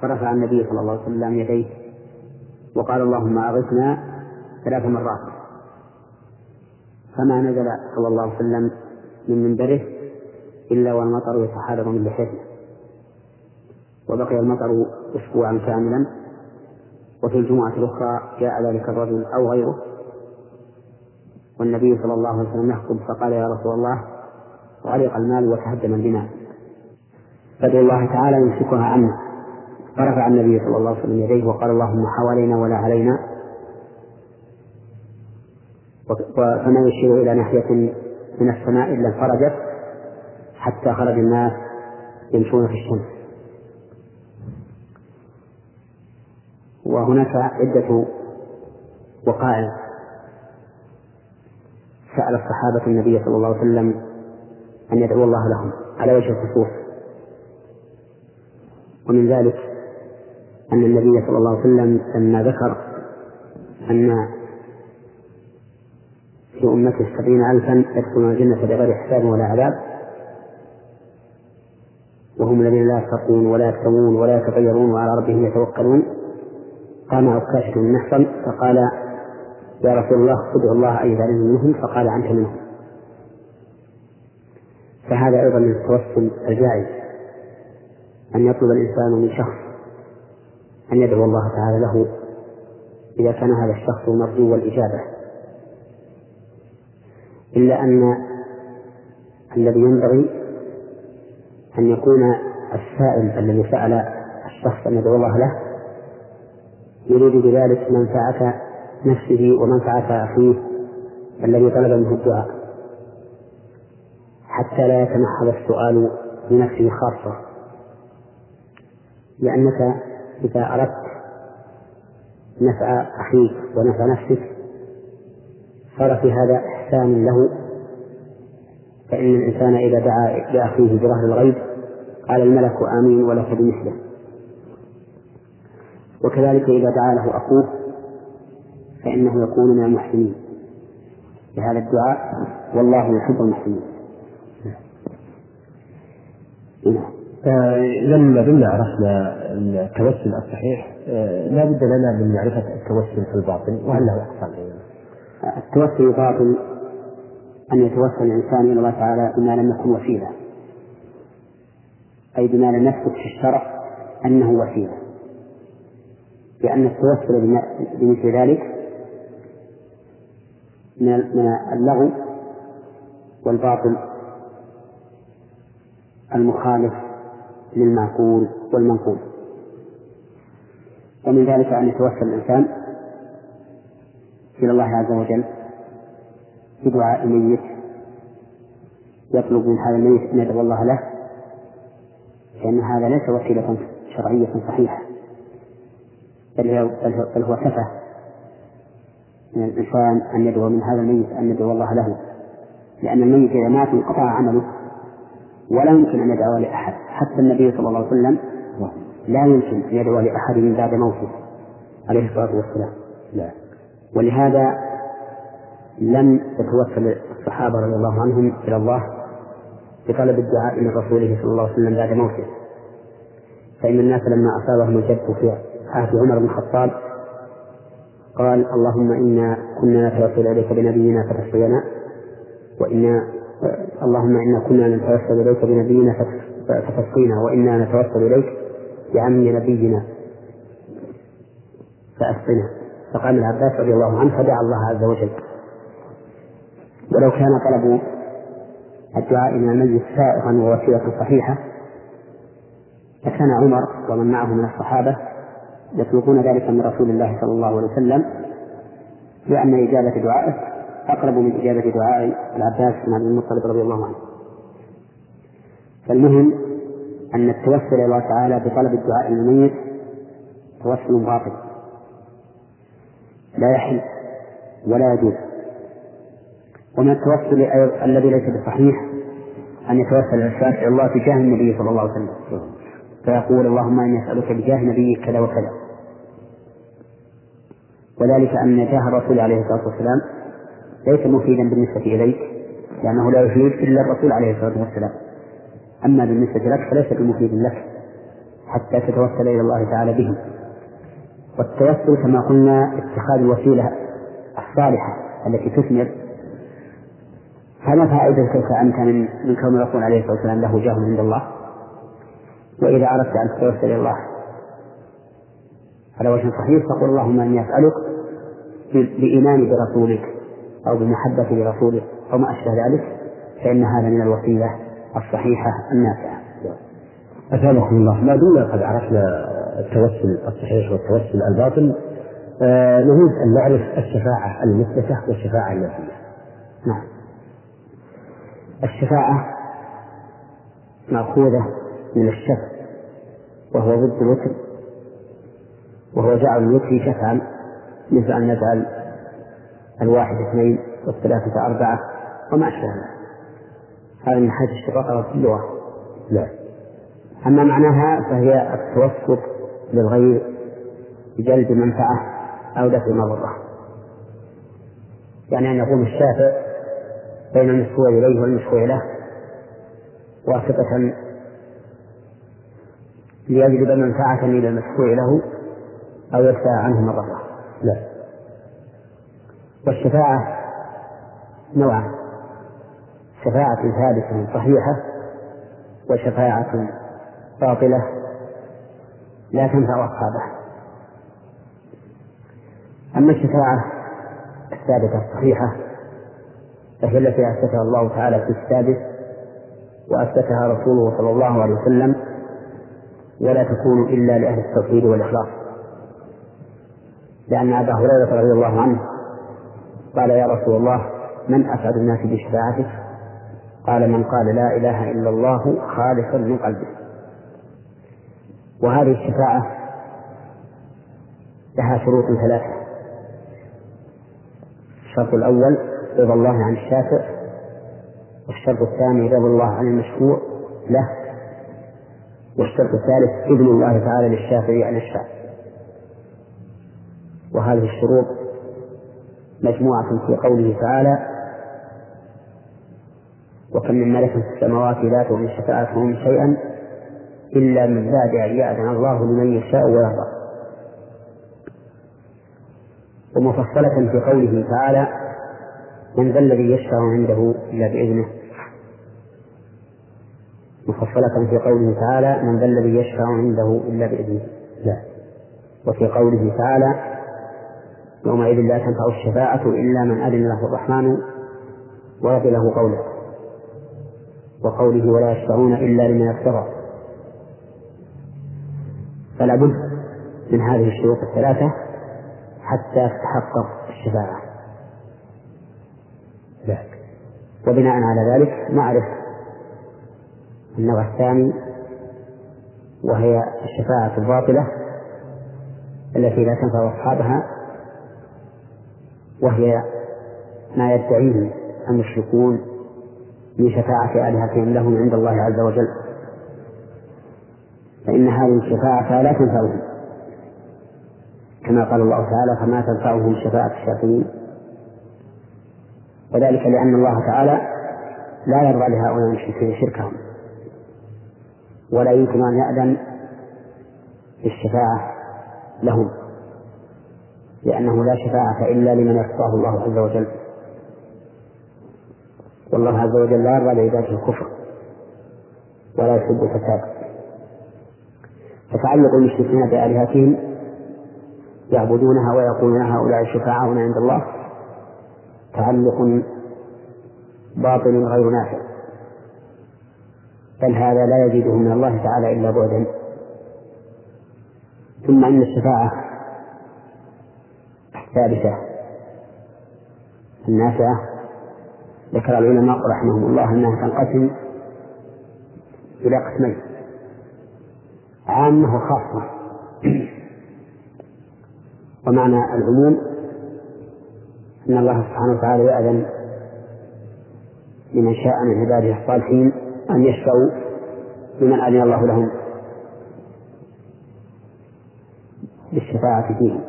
فرفع 0.00 0.32
النبي 0.32 0.66
صلى 0.70 0.80
الله 0.80 0.92
عليه 0.92 1.02
وسلم 1.02 1.34
يديه 1.34 1.79
وقال 2.76 3.02
اللهم 3.02 3.38
أغثنا 3.38 3.98
ثلاث 4.64 4.84
مرات. 4.84 5.20
فما 7.16 7.40
نزل 7.40 7.66
صلى 7.96 8.08
الله 8.08 8.22
عليه 8.22 8.34
وسلم 8.34 8.70
من 9.28 9.44
منبره 9.44 9.80
إلا 10.70 10.94
والمطر 10.94 11.44
يتحادر 11.44 11.88
من 11.88 12.04
لحيته 12.04 12.38
وبقي 14.08 14.38
المطر 14.38 14.86
أسبوعا 15.16 15.58
كاملا. 15.66 16.06
وفي 17.22 17.38
الجمعة 17.38 17.72
الأخرى 17.76 18.20
جاء 18.40 18.62
ذلك 18.62 18.88
الرجل 18.88 19.24
أو 19.24 19.50
غيره. 19.50 19.82
والنبي 21.60 21.98
صلى 22.02 22.14
الله 22.14 22.28
عليه 22.28 22.50
وسلم 22.50 22.70
يخطب 22.70 22.98
فقال 23.08 23.32
يا 23.32 23.48
رسول 23.48 23.74
الله 23.74 24.04
غرق 24.84 25.16
المال 25.16 25.48
وتهدم 25.48 25.94
البناء. 25.94 26.28
فادعو 27.60 27.80
الله 27.80 28.06
تعالى 28.06 28.36
يمسكها 28.36 28.84
عنا 28.84 29.29
فرفع 29.96 30.26
النبي 30.26 30.58
صلى 30.58 30.76
الله 30.76 30.90
عليه 30.90 31.00
وسلم 31.00 31.18
يديه 31.18 31.44
وقال 31.44 31.70
اللهم 31.70 32.06
حوالينا 32.06 32.58
ولا 32.58 32.76
علينا. 32.76 33.18
فما 36.36 36.80
يشير 36.88 37.22
إلى 37.22 37.34
ناحية 37.34 37.70
من 38.40 38.50
السماء 38.50 38.94
إلا 38.94 39.08
انفرجت 39.08 39.54
حتى 40.54 40.92
خرج 40.92 41.18
الناس 41.18 41.52
يمشون 42.32 42.66
في 42.66 42.72
الشمس. 42.72 43.06
وهناك 46.86 47.36
عدة 47.36 48.04
وقائع 49.26 49.76
سأل 52.16 52.34
الصحابة 52.34 52.86
النبي 52.86 53.24
صلى 53.24 53.36
الله 53.36 53.48
عليه 53.48 53.58
وسلم 53.58 54.00
أن 54.92 54.98
يدعو 54.98 55.24
الله 55.24 55.48
لهم 55.48 55.72
على 55.98 56.14
وجه 56.14 56.28
الخصوص. 56.30 56.80
ومن 59.08 59.28
ذلك 59.28 59.69
أن 60.72 60.84
النبي 60.84 61.26
صلى 61.26 61.38
الله 61.38 61.50
عليه 61.50 61.60
وسلم 61.60 62.00
لما 62.14 62.42
ذكر 62.42 62.76
أن 63.90 64.28
في 66.52 66.66
أمته 66.66 67.06
سبعين 67.18 67.44
ألفا 67.50 67.84
يدخلون 67.98 68.30
الجنة 68.30 68.66
بغير 68.66 68.94
حساب 68.94 69.24
ولا 69.24 69.44
عذاب 69.44 69.72
وهم 72.40 72.60
الذين 72.60 72.88
لا 72.88 72.98
يسرقون 72.98 73.46
ولا 73.46 73.68
يكتمون 73.68 74.16
ولا 74.16 74.36
يتغيرون 74.38 74.92
وعلى 74.92 75.10
ربهم 75.22 75.46
يتوكلون 75.46 76.02
قام 77.10 77.28
عكاشة 77.28 77.74
بن 77.74 77.92
محصن 77.92 78.26
فقال 78.46 78.76
يا 79.84 79.94
رسول 79.94 80.18
الله 80.18 80.50
ادعو 80.56 80.72
الله 80.72 81.02
أن 81.02 81.10
يجعلني 81.10 81.38
منهم. 81.48 81.72
فقال 81.72 82.08
أنت 82.08 82.26
منهم. 82.26 82.56
فهذا 85.10 85.40
أيضا 85.40 85.58
من 85.58 85.70
التوسل 85.70 86.30
الجائز 86.48 86.86
أن 88.34 88.46
يطلب 88.46 88.70
الإنسان 88.70 89.12
من 89.12 89.28
شخص 89.28 89.69
أن 90.92 91.02
يدعو 91.02 91.24
الله 91.24 91.48
تعالى 91.48 91.80
له 91.80 92.06
إذا 93.20 93.32
كان 93.32 93.52
هذا 93.52 93.72
الشخص 93.72 94.08
مرجو 94.08 94.54
الإجابة 94.54 95.00
إلا 97.56 97.80
أن 97.80 98.16
الذي 99.56 99.80
ينبغي 99.80 100.30
أن 101.78 101.86
يكون 101.86 102.34
السائل 102.72 103.38
الذي 103.38 103.70
سأل 103.70 103.92
الشخص 104.46 104.86
أن 104.86 104.98
يدعو 104.98 105.16
الله 105.16 105.38
له 105.38 105.52
يريد 107.06 107.42
بذلك 107.42 107.90
منفعة 107.90 108.54
نفسه 109.04 109.56
ومنفعة 109.60 110.24
أخيه 110.24 110.54
الذي 111.44 111.70
طلب 111.70 111.92
منه 111.92 112.14
الدعاء. 112.14 112.46
حتى 114.48 114.88
لا 114.88 115.02
يتمحض 115.02 115.46
السؤال 115.46 116.10
بنفسه 116.50 116.90
خاصة. 116.90 117.36
لأنك 119.38 120.09
إذا 120.44 120.74
أردت 120.74 121.10
نفع 122.60 123.00
أخيك 123.00 123.76
ونفع 123.76 124.06
نفسك 124.06 124.42
صار 125.98 126.16
في 126.16 126.32
هذا 126.32 126.60
إحسان 126.66 127.24
له 127.24 127.50
فإن 129.10 129.34
الإنسان 129.34 129.76
إذا 129.76 129.98
دعا 129.98 130.52
لأخيه 130.52 130.96
بظهر 130.96 131.24
الغيب 131.24 131.54
قال 132.28 132.42
الملك 132.42 132.76
آمين 132.98 133.22
ولك 133.22 133.48
بمثله. 133.48 133.92
وكذلك 136.24 136.62
إذا 136.62 136.90
دعا 136.90 137.14
له 137.14 137.36
أخوه 137.36 137.68
فإنه 139.04 139.42
يكون 139.42 139.76
من 139.76 139.84
المحسنين. 139.84 140.34
بهذا 141.56 141.78
الدعاء 141.78 142.18
والله 142.74 143.16
يحب 143.16 143.40
المحسنين. 143.40 143.82
نعم. 146.84 147.19
لما 148.02 148.42
دمنا 148.42 148.68
عرفنا 148.68 149.36
التوسل 149.54 150.34
الصحيح 150.34 150.96
آه، 151.08 151.48
لا 151.48 151.64
بد 151.64 151.82
لنا 151.84 152.12
من 152.20 152.34
معرفة 152.34 152.74
التوسل 152.74 153.24
في 153.24 153.34
الباطن 153.34 153.74
وهل 153.84 154.06
له 154.06 154.22
أقسام 154.22 154.50
التوسل 155.56 156.04
الباطن 156.04 156.56
أن 157.72 157.82
يتوسل 157.82 158.22
الإنسان 158.22 158.60
إلى 158.60 158.72
الله 158.72 158.90
تعالى 158.90 159.32
بما 159.36 159.56
لم 159.56 159.70
يكن 159.70 159.90
وسيلة 159.90 160.28
أي 162.38 162.46
بما 162.46 162.66
لم 162.66 162.88
يثبت 162.88 163.12
في 163.12 163.36
الشرع 163.36 163.62
أنه 164.24 164.50
وسيلة. 164.50 164.96
لأن 166.60 166.86
التوسل 166.86 167.58
بمثل 168.00 168.36
ذلك 168.36 168.60
من 171.00 171.14
اللغو 171.72 172.10
والباطل 173.46 173.96
المخالف 176.34 176.92
للمعقول 177.76 178.48
والمنقول. 178.72 179.18
ومن 181.26 181.44
ذلك 181.46 181.66
أن 181.66 181.88
يتوسل 181.88 182.22
الإنسان 182.22 182.66
إلى 184.62 184.70
الله 184.70 184.84
عز 184.84 185.12
وجل 185.12 185.44
بدعاء 186.84 187.26
ميت 187.26 187.60
يطلب 189.34 189.66
من 189.66 189.78
هذا 189.78 189.96
الميت 189.96 190.30
أن 190.30 190.38
يدعو 190.38 190.60
الله 190.60 190.84
له 190.84 191.00
لأن 192.62 192.80
هذا 192.80 193.08
ليس 193.08 193.28
وسيلة 193.28 193.76
شرعية 194.16 194.48
صحيحة 194.68 195.02
بل 196.58 197.42
هو 197.42 197.56
سفه 197.56 197.90
من 199.56 199.64
الإنسان 199.64 200.22
أن 200.34 200.46
يدعو 200.46 200.68
من 200.68 200.82
هذا 200.82 201.00
الميت 201.00 201.30
أن 201.30 201.50
يدعو 201.50 201.72
الله 201.72 201.94
له. 201.94 202.16
لأن 203.02 203.22
الميت 203.22 203.50
إذا 203.50 203.68
مات 203.68 203.88
انقطع 203.88 204.30
عمله 204.30 204.62
ولا 205.70 205.90
يمكن 205.90 206.20
أن 206.20 206.30
يدعو 206.30 206.58
لأحد 206.58 206.92
حتى 207.08 207.38
النبي 207.38 207.70
صلى 207.76 207.88
الله 207.88 207.98
عليه 207.98 208.08
وسلم 208.08 208.38
لا 209.28 209.44
يمكن 209.46 209.82
أن 209.82 209.96
يدعو 209.96 210.20
لأحد 210.20 210.56
من 210.56 210.74
بعد 210.74 210.94
موته 210.94 211.28
عليه 212.08 212.28
الصلاة 212.28 212.56
والسلام. 212.56 212.90
لا. 213.32 213.50
ولهذا 214.16 214.74
لم 215.98 216.40
يتوسل 216.58 217.14
الصحابة 217.38 217.74
رضي 217.80 217.94
الله 217.94 218.22
عنهم 218.22 218.52
إلى 218.68 218.76
الله 218.76 219.02
بطلب 220.08 220.38
الدعاء 220.38 220.80
من 220.80 220.90
رسوله 220.90 221.38
صلى 221.42 221.50
الله 221.50 221.62
عليه 221.62 221.72
وسلم 221.72 221.94
بعد 221.96 222.12
موته. 222.12 222.44
فإن 223.82 224.00
الناس 224.00 224.20
لما 224.22 224.50
أصابهم 224.64 224.98
الجد 224.98 225.34
في 225.40 225.52
عهد 225.88 226.16
عمر 226.16 226.38
بن 226.38 226.44
الخطاب 226.44 226.90
قال 228.38 228.66
اللهم 228.72 229.12
إنا 229.12 229.56
كنا 229.80 230.08
نتوسل 230.08 230.46
إليك 230.46 230.72
بنبينا 230.72 231.24
فتشفينا 231.30 231.84
وإنا 232.80 233.28
اللهم 234.02 234.36
إنا 234.36 234.60
كنا 234.68 234.96
نتوسل 234.96 235.40
إليك 235.40 235.64
بنبينا 235.64 236.14
فتسقينا 236.68 237.42
وإنا 237.44 237.84
نتوسل 237.84 238.22
إليك 238.22 238.46
بعم 239.14 239.48
نبينا 239.48 240.02
فأسقنا. 242.20 242.68
فقال 243.14 243.38
العباس 243.38 243.80
رضي 243.80 243.94
الله 243.94 244.18
عنه 244.18 244.30
فدعا 244.38 244.60
الله 244.60 244.88
عز 244.90 245.04
وجل. 245.04 245.30
ولو 247.14 247.30
كان 247.30 247.60
طلب 247.64 248.00
الدعاء 249.16 249.54
من 249.54 249.70
الميت 249.70 250.02
سائغا 250.16 250.52
ووسيلة 250.52 251.20
صحيحة 251.20 251.58
لكان 253.26 253.50
عمر 253.62 254.10
ومن 254.10 254.30
معه 254.30 254.54
من 254.54 254.64
الصحابة 254.64 255.16
يطلبون 255.94 256.40
ذلك 256.40 256.70
من 256.70 256.80
رسول 256.80 257.10
الله 257.10 257.38
صلى 257.40 257.52
الله 257.52 257.66
عليه 257.66 257.86
وسلم 257.92 258.24
لأن 259.46 259.88
إجابة 259.88 260.22
دعائه 260.22 260.69
أقرب 261.12 261.34
من 261.34 261.60
إجابة 261.60 261.90
دعاء 261.90 262.24
العباس 262.56 263.06
بن 263.06 263.14
عبد 263.14 263.24
المطلب 263.24 263.66
رضي 263.66 263.82
الله 263.82 264.06
عنه. 264.06 264.16
فالمهم 266.08 266.52
أن 267.34 267.50
التوسل 267.50 267.94
إلى 267.94 268.04
الله 268.04 268.20
تعالى 268.20 268.60
بطلب 268.60 268.94
الدعاء 268.94 269.30
للميت 269.30 269.72
توسل 270.82 271.24
باطل. 271.24 271.52
لا 273.58 273.70
يحل 273.70 274.00
ولا 274.86 275.14
يجوز. 275.14 275.34
ومن 276.98 277.10
التوسل 277.10 277.62
الذي 278.04 278.30
ليس 278.30 278.42
بصحيح 278.56 279.04
أن 279.90 280.00
يتوسل 280.00 280.34
الإنسان 280.34 280.72
إلى 280.72 280.88
الله 280.88 281.06
تجاه 281.06 281.34
النبي 281.34 281.78
صلى 281.78 281.90
الله 281.90 282.00
عليه 282.00 282.10
وسلم. 282.10 282.70
فيقول 283.24 283.66
اللهم 283.66 284.00
إني 284.00 284.24
أسألك 284.24 284.52
بجاه 284.52 284.76
نبيك 284.76 285.24
كذا 285.24 285.40
وكذا. 285.40 285.70
وذلك 288.20 288.50
أن 288.56 288.76
جاه 288.76 289.08
الرسول 289.08 289.40
عليه 289.40 289.60
الصلاة 289.60 289.86
والسلام 289.86 290.20
ليس 291.06 291.26
مفيدا 291.26 291.70
بالنسبة 291.70 292.00
إليك 292.00 292.38
لأنه 293.04 293.30
لا 293.30 293.40
يفيد 293.40 293.72
إلا 293.72 294.00
الرسول 294.00 294.32
عليه 294.32 294.52
الصلاة 294.52 294.80
والسلام. 294.80 295.10
أما 296.04 296.24
بالنسبة 296.24 296.60
لك 296.60 296.90
فليس 296.90 297.12
بمفيد 297.12 297.54
لك 297.54 297.84
حتى 298.66 299.00
تتوسل 299.00 299.48
إلى 299.48 299.60
الله 299.60 299.90
تعالى 299.90 300.12
به 300.12 300.36
والتوسل 301.58 302.22
كما 302.22 302.40
قلنا 302.40 302.94
اتخاذ 302.98 303.38
الوسيلة 303.40 303.90
الصالحة 304.58 305.16
التي 305.46 305.70
تثمر. 305.70 306.08
فما 307.86 308.06
فائدتك 308.06 308.72
أنت 308.82 308.96
من 308.96 309.20
من 309.20 309.56
كون 309.56 309.76
الرسول 309.82 310.02
عليه 310.02 310.20
الصلاة 310.20 310.32
والسلام 310.36 310.60
له 310.60 310.84
جاه 310.84 310.94
عند 310.94 311.18
الله؟ 311.18 311.42
وإذا 312.82 313.06
أردت 313.10 313.36
أن 313.36 313.48
تتوسل 313.56 313.86
إلى 313.86 313.96
الله. 313.96 314.16
على 316.20 316.28
وجه 316.28 316.50
صحيح 316.50 316.84
فقل 316.88 317.04
اللهم 317.04 317.40
إني 317.40 317.60
أسألك 317.60 317.92
بإيماني 318.94 319.70
برسولك 319.70 320.39
أو 320.86 320.98
بمحبة 320.98 321.50
لرسولك 321.50 322.02
أو 322.32 322.38
ما 322.38 322.50
أشبه 322.50 322.70
ذلك 322.72 323.16
فإن 323.64 323.84
هذا 323.84 324.08
من 324.08 324.22
الوسيلة 324.22 324.66
الصحيحة 325.16 325.70
النافعة. 325.92 326.40
أثابكم 327.52 327.96
الله 327.96 328.14
ما 328.14 328.36
دمنا 328.36 328.72
قد 328.72 328.82
عرفنا 328.82 329.24
التوسل 329.78 330.38
الصحيح 330.48 330.92
والتوسل 330.92 331.42
الباطل 331.52 331.94
آه 332.62 333.00
نريد 333.00 333.32
أن 333.44 333.54
نعرف 333.54 333.98
الشفاعة 333.98 334.64
المثبتة 334.64 335.18
والشفاعة 335.28 335.72
النافية. 335.72 336.12
نعم. 336.86 337.02
الشفاعة 338.84 339.46
مأخوذة 341.12 341.66
من 342.16 342.28
الشفع 342.28 342.68
وهو 343.74 343.94
ضد 344.06 344.22
الوتر 344.22 344.50
وهو 346.16 346.36
جعل 346.36 346.62
الوتر 346.62 346.98
شفعا 346.98 347.40
مثل 348.12 348.32
أن 348.32 348.42
نجعل 348.42 348.86
الواحد 350.02 350.34
اثنين 350.48 350.78
والثلاثة 351.06 351.66
أربعة 351.66 351.98
وما 352.52 352.68
أشبه 352.68 352.86
ذلك 352.88 353.20
هذا 354.26 354.38
من 354.38 354.50
حيث 354.50 354.70
اشتقاقها 354.70 355.22
في 355.22 355.34
اللغة. 355.34 355.64
لا. 356.30 356.46
أما 357.46 357.64
معناها 357.64 358.20
فهي 358.30 358.74
التوسط 358.74 359.38
للغير 359.92 360.42
بجلب 361.38 361.70
منفعة 361.70 362.20
أو 362.76 362.88
دفع 362.88 363.08
مضرة. 363.08 363.56
يعني 365.50 365.70
أن 365.70 365.76
يقوم 365.76 366.02
الشافع 366.02 366.52
بين 367.54 367.70
المشفوع 367.70 368.08
إليه 368.08 368.40
والمشفوع 368.40 368.84
له 368.84 369.02
واسطة 370.48 371.12
ليجلب 373.48 373.90
منفعة 373.90 374.44
إلى 374.44 374.68
المشفوع 374.68 375.06
له 375.06 375.42
أو 376.34 376.44
يدفع 376.44 376.70
عنه 376.70 377.00
مضرة. 377.00 377.40
لا. 377.82 378.09
والشفاعة 379.86 380.58
نوعان. 381.76 382.10
شفاعة 383.44 383.76
ثابتة 383.76 384.54
صحيحة 384.54 384.96
وشفاعة 386.10 386.88
باطلة 387.60 388.02
لا 389.52 389.66
تنفع 389.66 390.04
أصحابها 390.04 390.52
أما 393.16 393.32
الشفاعة 393.32 393.84
الثابتة 394.72 395.28
الصحيحة 395.28 395.76
فهي 397.02 397.18
التي 397.18 397.50
أثبتها 397.50 397.82
الله 397.82 398.08
تعالى 398.08 398.38
في 398.40 398.50
السادس 398.62 398.96
وأثبتها 400.10 400.68
رسوله 400.68 401.16
صلى 401.18 401.30
الله 401.30 401.62
عليه 401.62 401.74
وسلم 401.74 402.16
ولا 403.40 403.64
تكون 403.64 404.08
إلا 404.08 404.38
لأهل 404.38 404.58
التوحيد 404.58 405.04
والإخلاص. 405.04 405.48
لأن 407.48 407.72
أبا 407.72 407.92
هريرة 407.94 408.40
رضي 408.40 408.52
الله 408.52 408.80
عنه 408.80 409.09
قال 410.16 410.30
يا 410.30 410.46
رسول 410.46 410.76
الله 410.76 411.06
من 411.48 411.70
أسعد 411.70 411.96
الناس 411.96 412.18
بشفاعتك 412.24 412.90
قال 413.86 414.10
من 414.10 414.24
قال 414.24 414.54
لا 414.54 414.76
إله 414.76 415.10
إلا 415.10 415.30
الله 415.30 415.58
خالصا 415.96 416.38
من 416.38 416.58
قلبه. 416.58 416.86
وهذه 418.82 419.10
الشفاعة 419.12 419.62
لها 421.78 421.98
شروط 422.04 422.24
ثلاثة. 422.24 422.80
الشرط 425.04 425.34
الأول 425.34 425.78
رضا 426.18 426.34
الله 426.34 426.64
عن 426.64 426.72
الشافع. 426.72 427.24
والشرط 428.48 428.88
الثاني 428.88 429.28
رضا 429.28 429.46
الله 429.46 429.70
عن 429.74 429.86
المشفوع 429.86 430.40
له. 430.90 431.08
والشرط 432.58 432.90
الثالث 432.94 433.46
إذن 433.46 433.66
الله 433.66 433.98
تعالى 433.98 434.28
للشافع 434.28 434.88
أن 434.88 434.96
يشفع. 434.96 435.24
وهذه 437.54 437.84
الشروط 437.84 438.39
مجموعة 439.62 440.26
في 440.26 440.36
قوله 440.36 440.76
تعالى 440.80 441.18
وكم 443.74 443.94
من 443.94 444.12
ملك 444.12 444.30
في 444.30 444.54
السماوات 444.54 444.96
لا 444.96 445.22
تغني 445.22 445.56
شفاعتهم 445.56 446.14
شيئا 446.14 446.56
إلا 447.56 447.86
من 447.86 448.12
بعد 448.12 448.50
أن 448.50 448.56
يأذن 448.56 448.88
الله 448.88 449.24
لمن 449.24 449.52
يشاء 449.52 449.84
ويرضى. 449.84 450.40
ومفصلة 453.36 454.10
في 454.12 454.20
قوله 454.30 454.64
تعالى 454.70 455.08
من 456.18 456.32
ذا 456.32 456.38
الذي 456.38 456.72
يشفع 456.72 456.96
عنده 456.96 457.54
إلا 457.70 457.88
بإذنه. 457.88 458.26
مفصلة 460.88 461.46
في 461.50 461.58
قوله 461.58 461.94
تعالى 462.00 462.42
من 462.42 462.58
ذا 462.58 462.64
الذي 462.64 462.96
يشفع 462.96 463.26
عنده 463.26 463.80
إلا 463.88 464.06
بإذنه. 464.06 464.46
لا. 464.84 465.02
وفي 465.86 466.06
قوله 466.06 466.56
تعالى 466.58 467.09
يومئذ 468.26 468.56
لا 468.56 468.78
تنفع 468.78 469.06
الشفاعة 469.08 469.62
إلا 469.62 470.04
من 470.04 470.22
أذن 470.22 470.48
له 470.48 470.66
الرحمن 470.66 471.18
ورضي 472.22 472.50
له 472.50 472.74
قوله 472.74 472.98
وقوله 474.64 475.12
ولا 475.12 475.32
يشفعون 475.32 475.74
إلا 475.74 476.08
لمن 476.08 476.28
ارتضى 476.28 476.64
فلا 479.38 479.56
بد 479.56 479.74
من 480.50 480.60
هذه 480.60 480.88
الشروط 480.88 481.18
الثلاثة 481.22 481.72
حتى 482.62 483.08
تتحقق 483.08 483.88
الشفاعة. 483.88 484.50
وبناء 487.68 487.94
على 487.94 488.20
ذلك 488.34 488.70
نعرف 488.70 489.04
النوع 490.78 491.08
الثاني 491.08 491.52
وهي 493.04 493.42
الشفاعة 493.64 494.18
الباطلة 494.18 494.66
التي 496.16 496.44
لا 496.44 496.54
تنفع 496.54 496.94
أصحابها 496.94 497.49
وهي 499.42 499.82
ما 500.76 500.94
يدعيه 500.94 501.50
المشركون 501.90 502.60
من 503.58 503.70
شفاعة 503.70 504.28
آلهتهم 504.28 504.74
لهم 504.74 504.96
عند 504.96 505.14
الله 505.14 505.30
عز 505.30 505.60
وجل. 505.60 505.88
فإن 508.06 508.28
هذه 508.28 508.58
الشفاعة 508.58 509.22
لا 509.22 509.32
تنفعهم. 509.32 509.80
كما 511.66 511.84
قال 511.84 512.00
الله 512.00 512.16
تعالى 512.16 512.56
فما 512.60 512.80
تنفعهم 512.80 513.34
شفاعة 513.44 513.70
الشافعين 513.80 514.26
وذلك 516.34 516.60
لأن 516.66 516.94
الله 516.94 517.26
تعالى 517.26 517.60
لا 518.46 518.62
يرضى 518.62 518.88
لهؤلاء 518.88 519.28
المشركين 519.28 519.74
شركهم. 519.80 520.12
ولا 521.92 522.10
يمكن 522.10 522.44
أن 522.44 522.58
يأذن 522.58 522.96
بالشفاعة 524.42 525.14
لهم. 525.82 526.10
لأنه 527.62 528.04
لا 528.04 528.16
شفاعة 528.26 528.72
إلا 528.72 528.94
لمن 528.94 529.16
يرضاه 529.16 529.54
الله 529.54 529.82
عز 529.82 529.98
وجل. 529.98 530.26
والله 532.72 532.98
عز 532.98 533.14
وجل 533.14 533.44
لا 533.44 533.50
يرضى 533.50 533.74
لعباده 533.74 534.08
الكفر 534.08 534.46
ولا 535.98 536.16
يحب 536.16 536.42
الفساد. 536.42 536.80
فتعلق 538.72 539.14
المشركين 539.14 539.66
بآلهتهم 539.66 540.36
يعبدونها 541.70 542.36
ويقولون 542.36 542.82
هؤلاء 542.82 543.24
شفعاؤنا 543.24 543.80
عند 543.80 543.96
الله 543.96 544.24
تعلق 545.52 546.22
باطل 547.56 548.04
غير 548.04 548.30
نافع. 548.30 548.58
بل 550.62 550.74
هذا 550.74 551.06
لا 551.06 551.26
يزيده 551.26 551.54
من 551.54 551.72
الله 551.72 552.02
تعالى 552.02 552.32
إلا 552.32 552.50
بعدا. 552.50 552.86
ثم 555.06 555.24
إن 555.24 555.42
الشفاعة 555.42 556.09
الثالثة 558.10 558.58
النافعة 560.48 561.00
ذكر 562.14 562.38
العلماء 562.38 562.76
رحمهم 562.90 563.26
الله 563.26 563.50
أنها 563.50 563.80
تنقسم 563.80 564.30
إلى 566.00 566.16
قسمين. 566.16 566.56
عامة 568.26 568.76
وخاصة. 568.76 569.30
ومعنى 572.06 572.54
العموم 572.54 573.00
أن 574.68 574.78
الله 574.78 575.02
سبحانه 575.02 575.32
وتعالى 575.32 575.64
يأذن 575.64 576.06
لمن 577.94 578.14
شاء 578.14 578.44
من 578.44 578.66
عباده 578.66 579.02
الصالحين 579.02 579.52
أن 579.90 580.04
يشفعوا 580.04 580.50
لمن 581.40 581.60
أذن 581.60 581.82
الله 581.82 582.06
لهم 582.06 582.30
بالشفاعة 585.72 586.38
فيهم. 586.38 586.60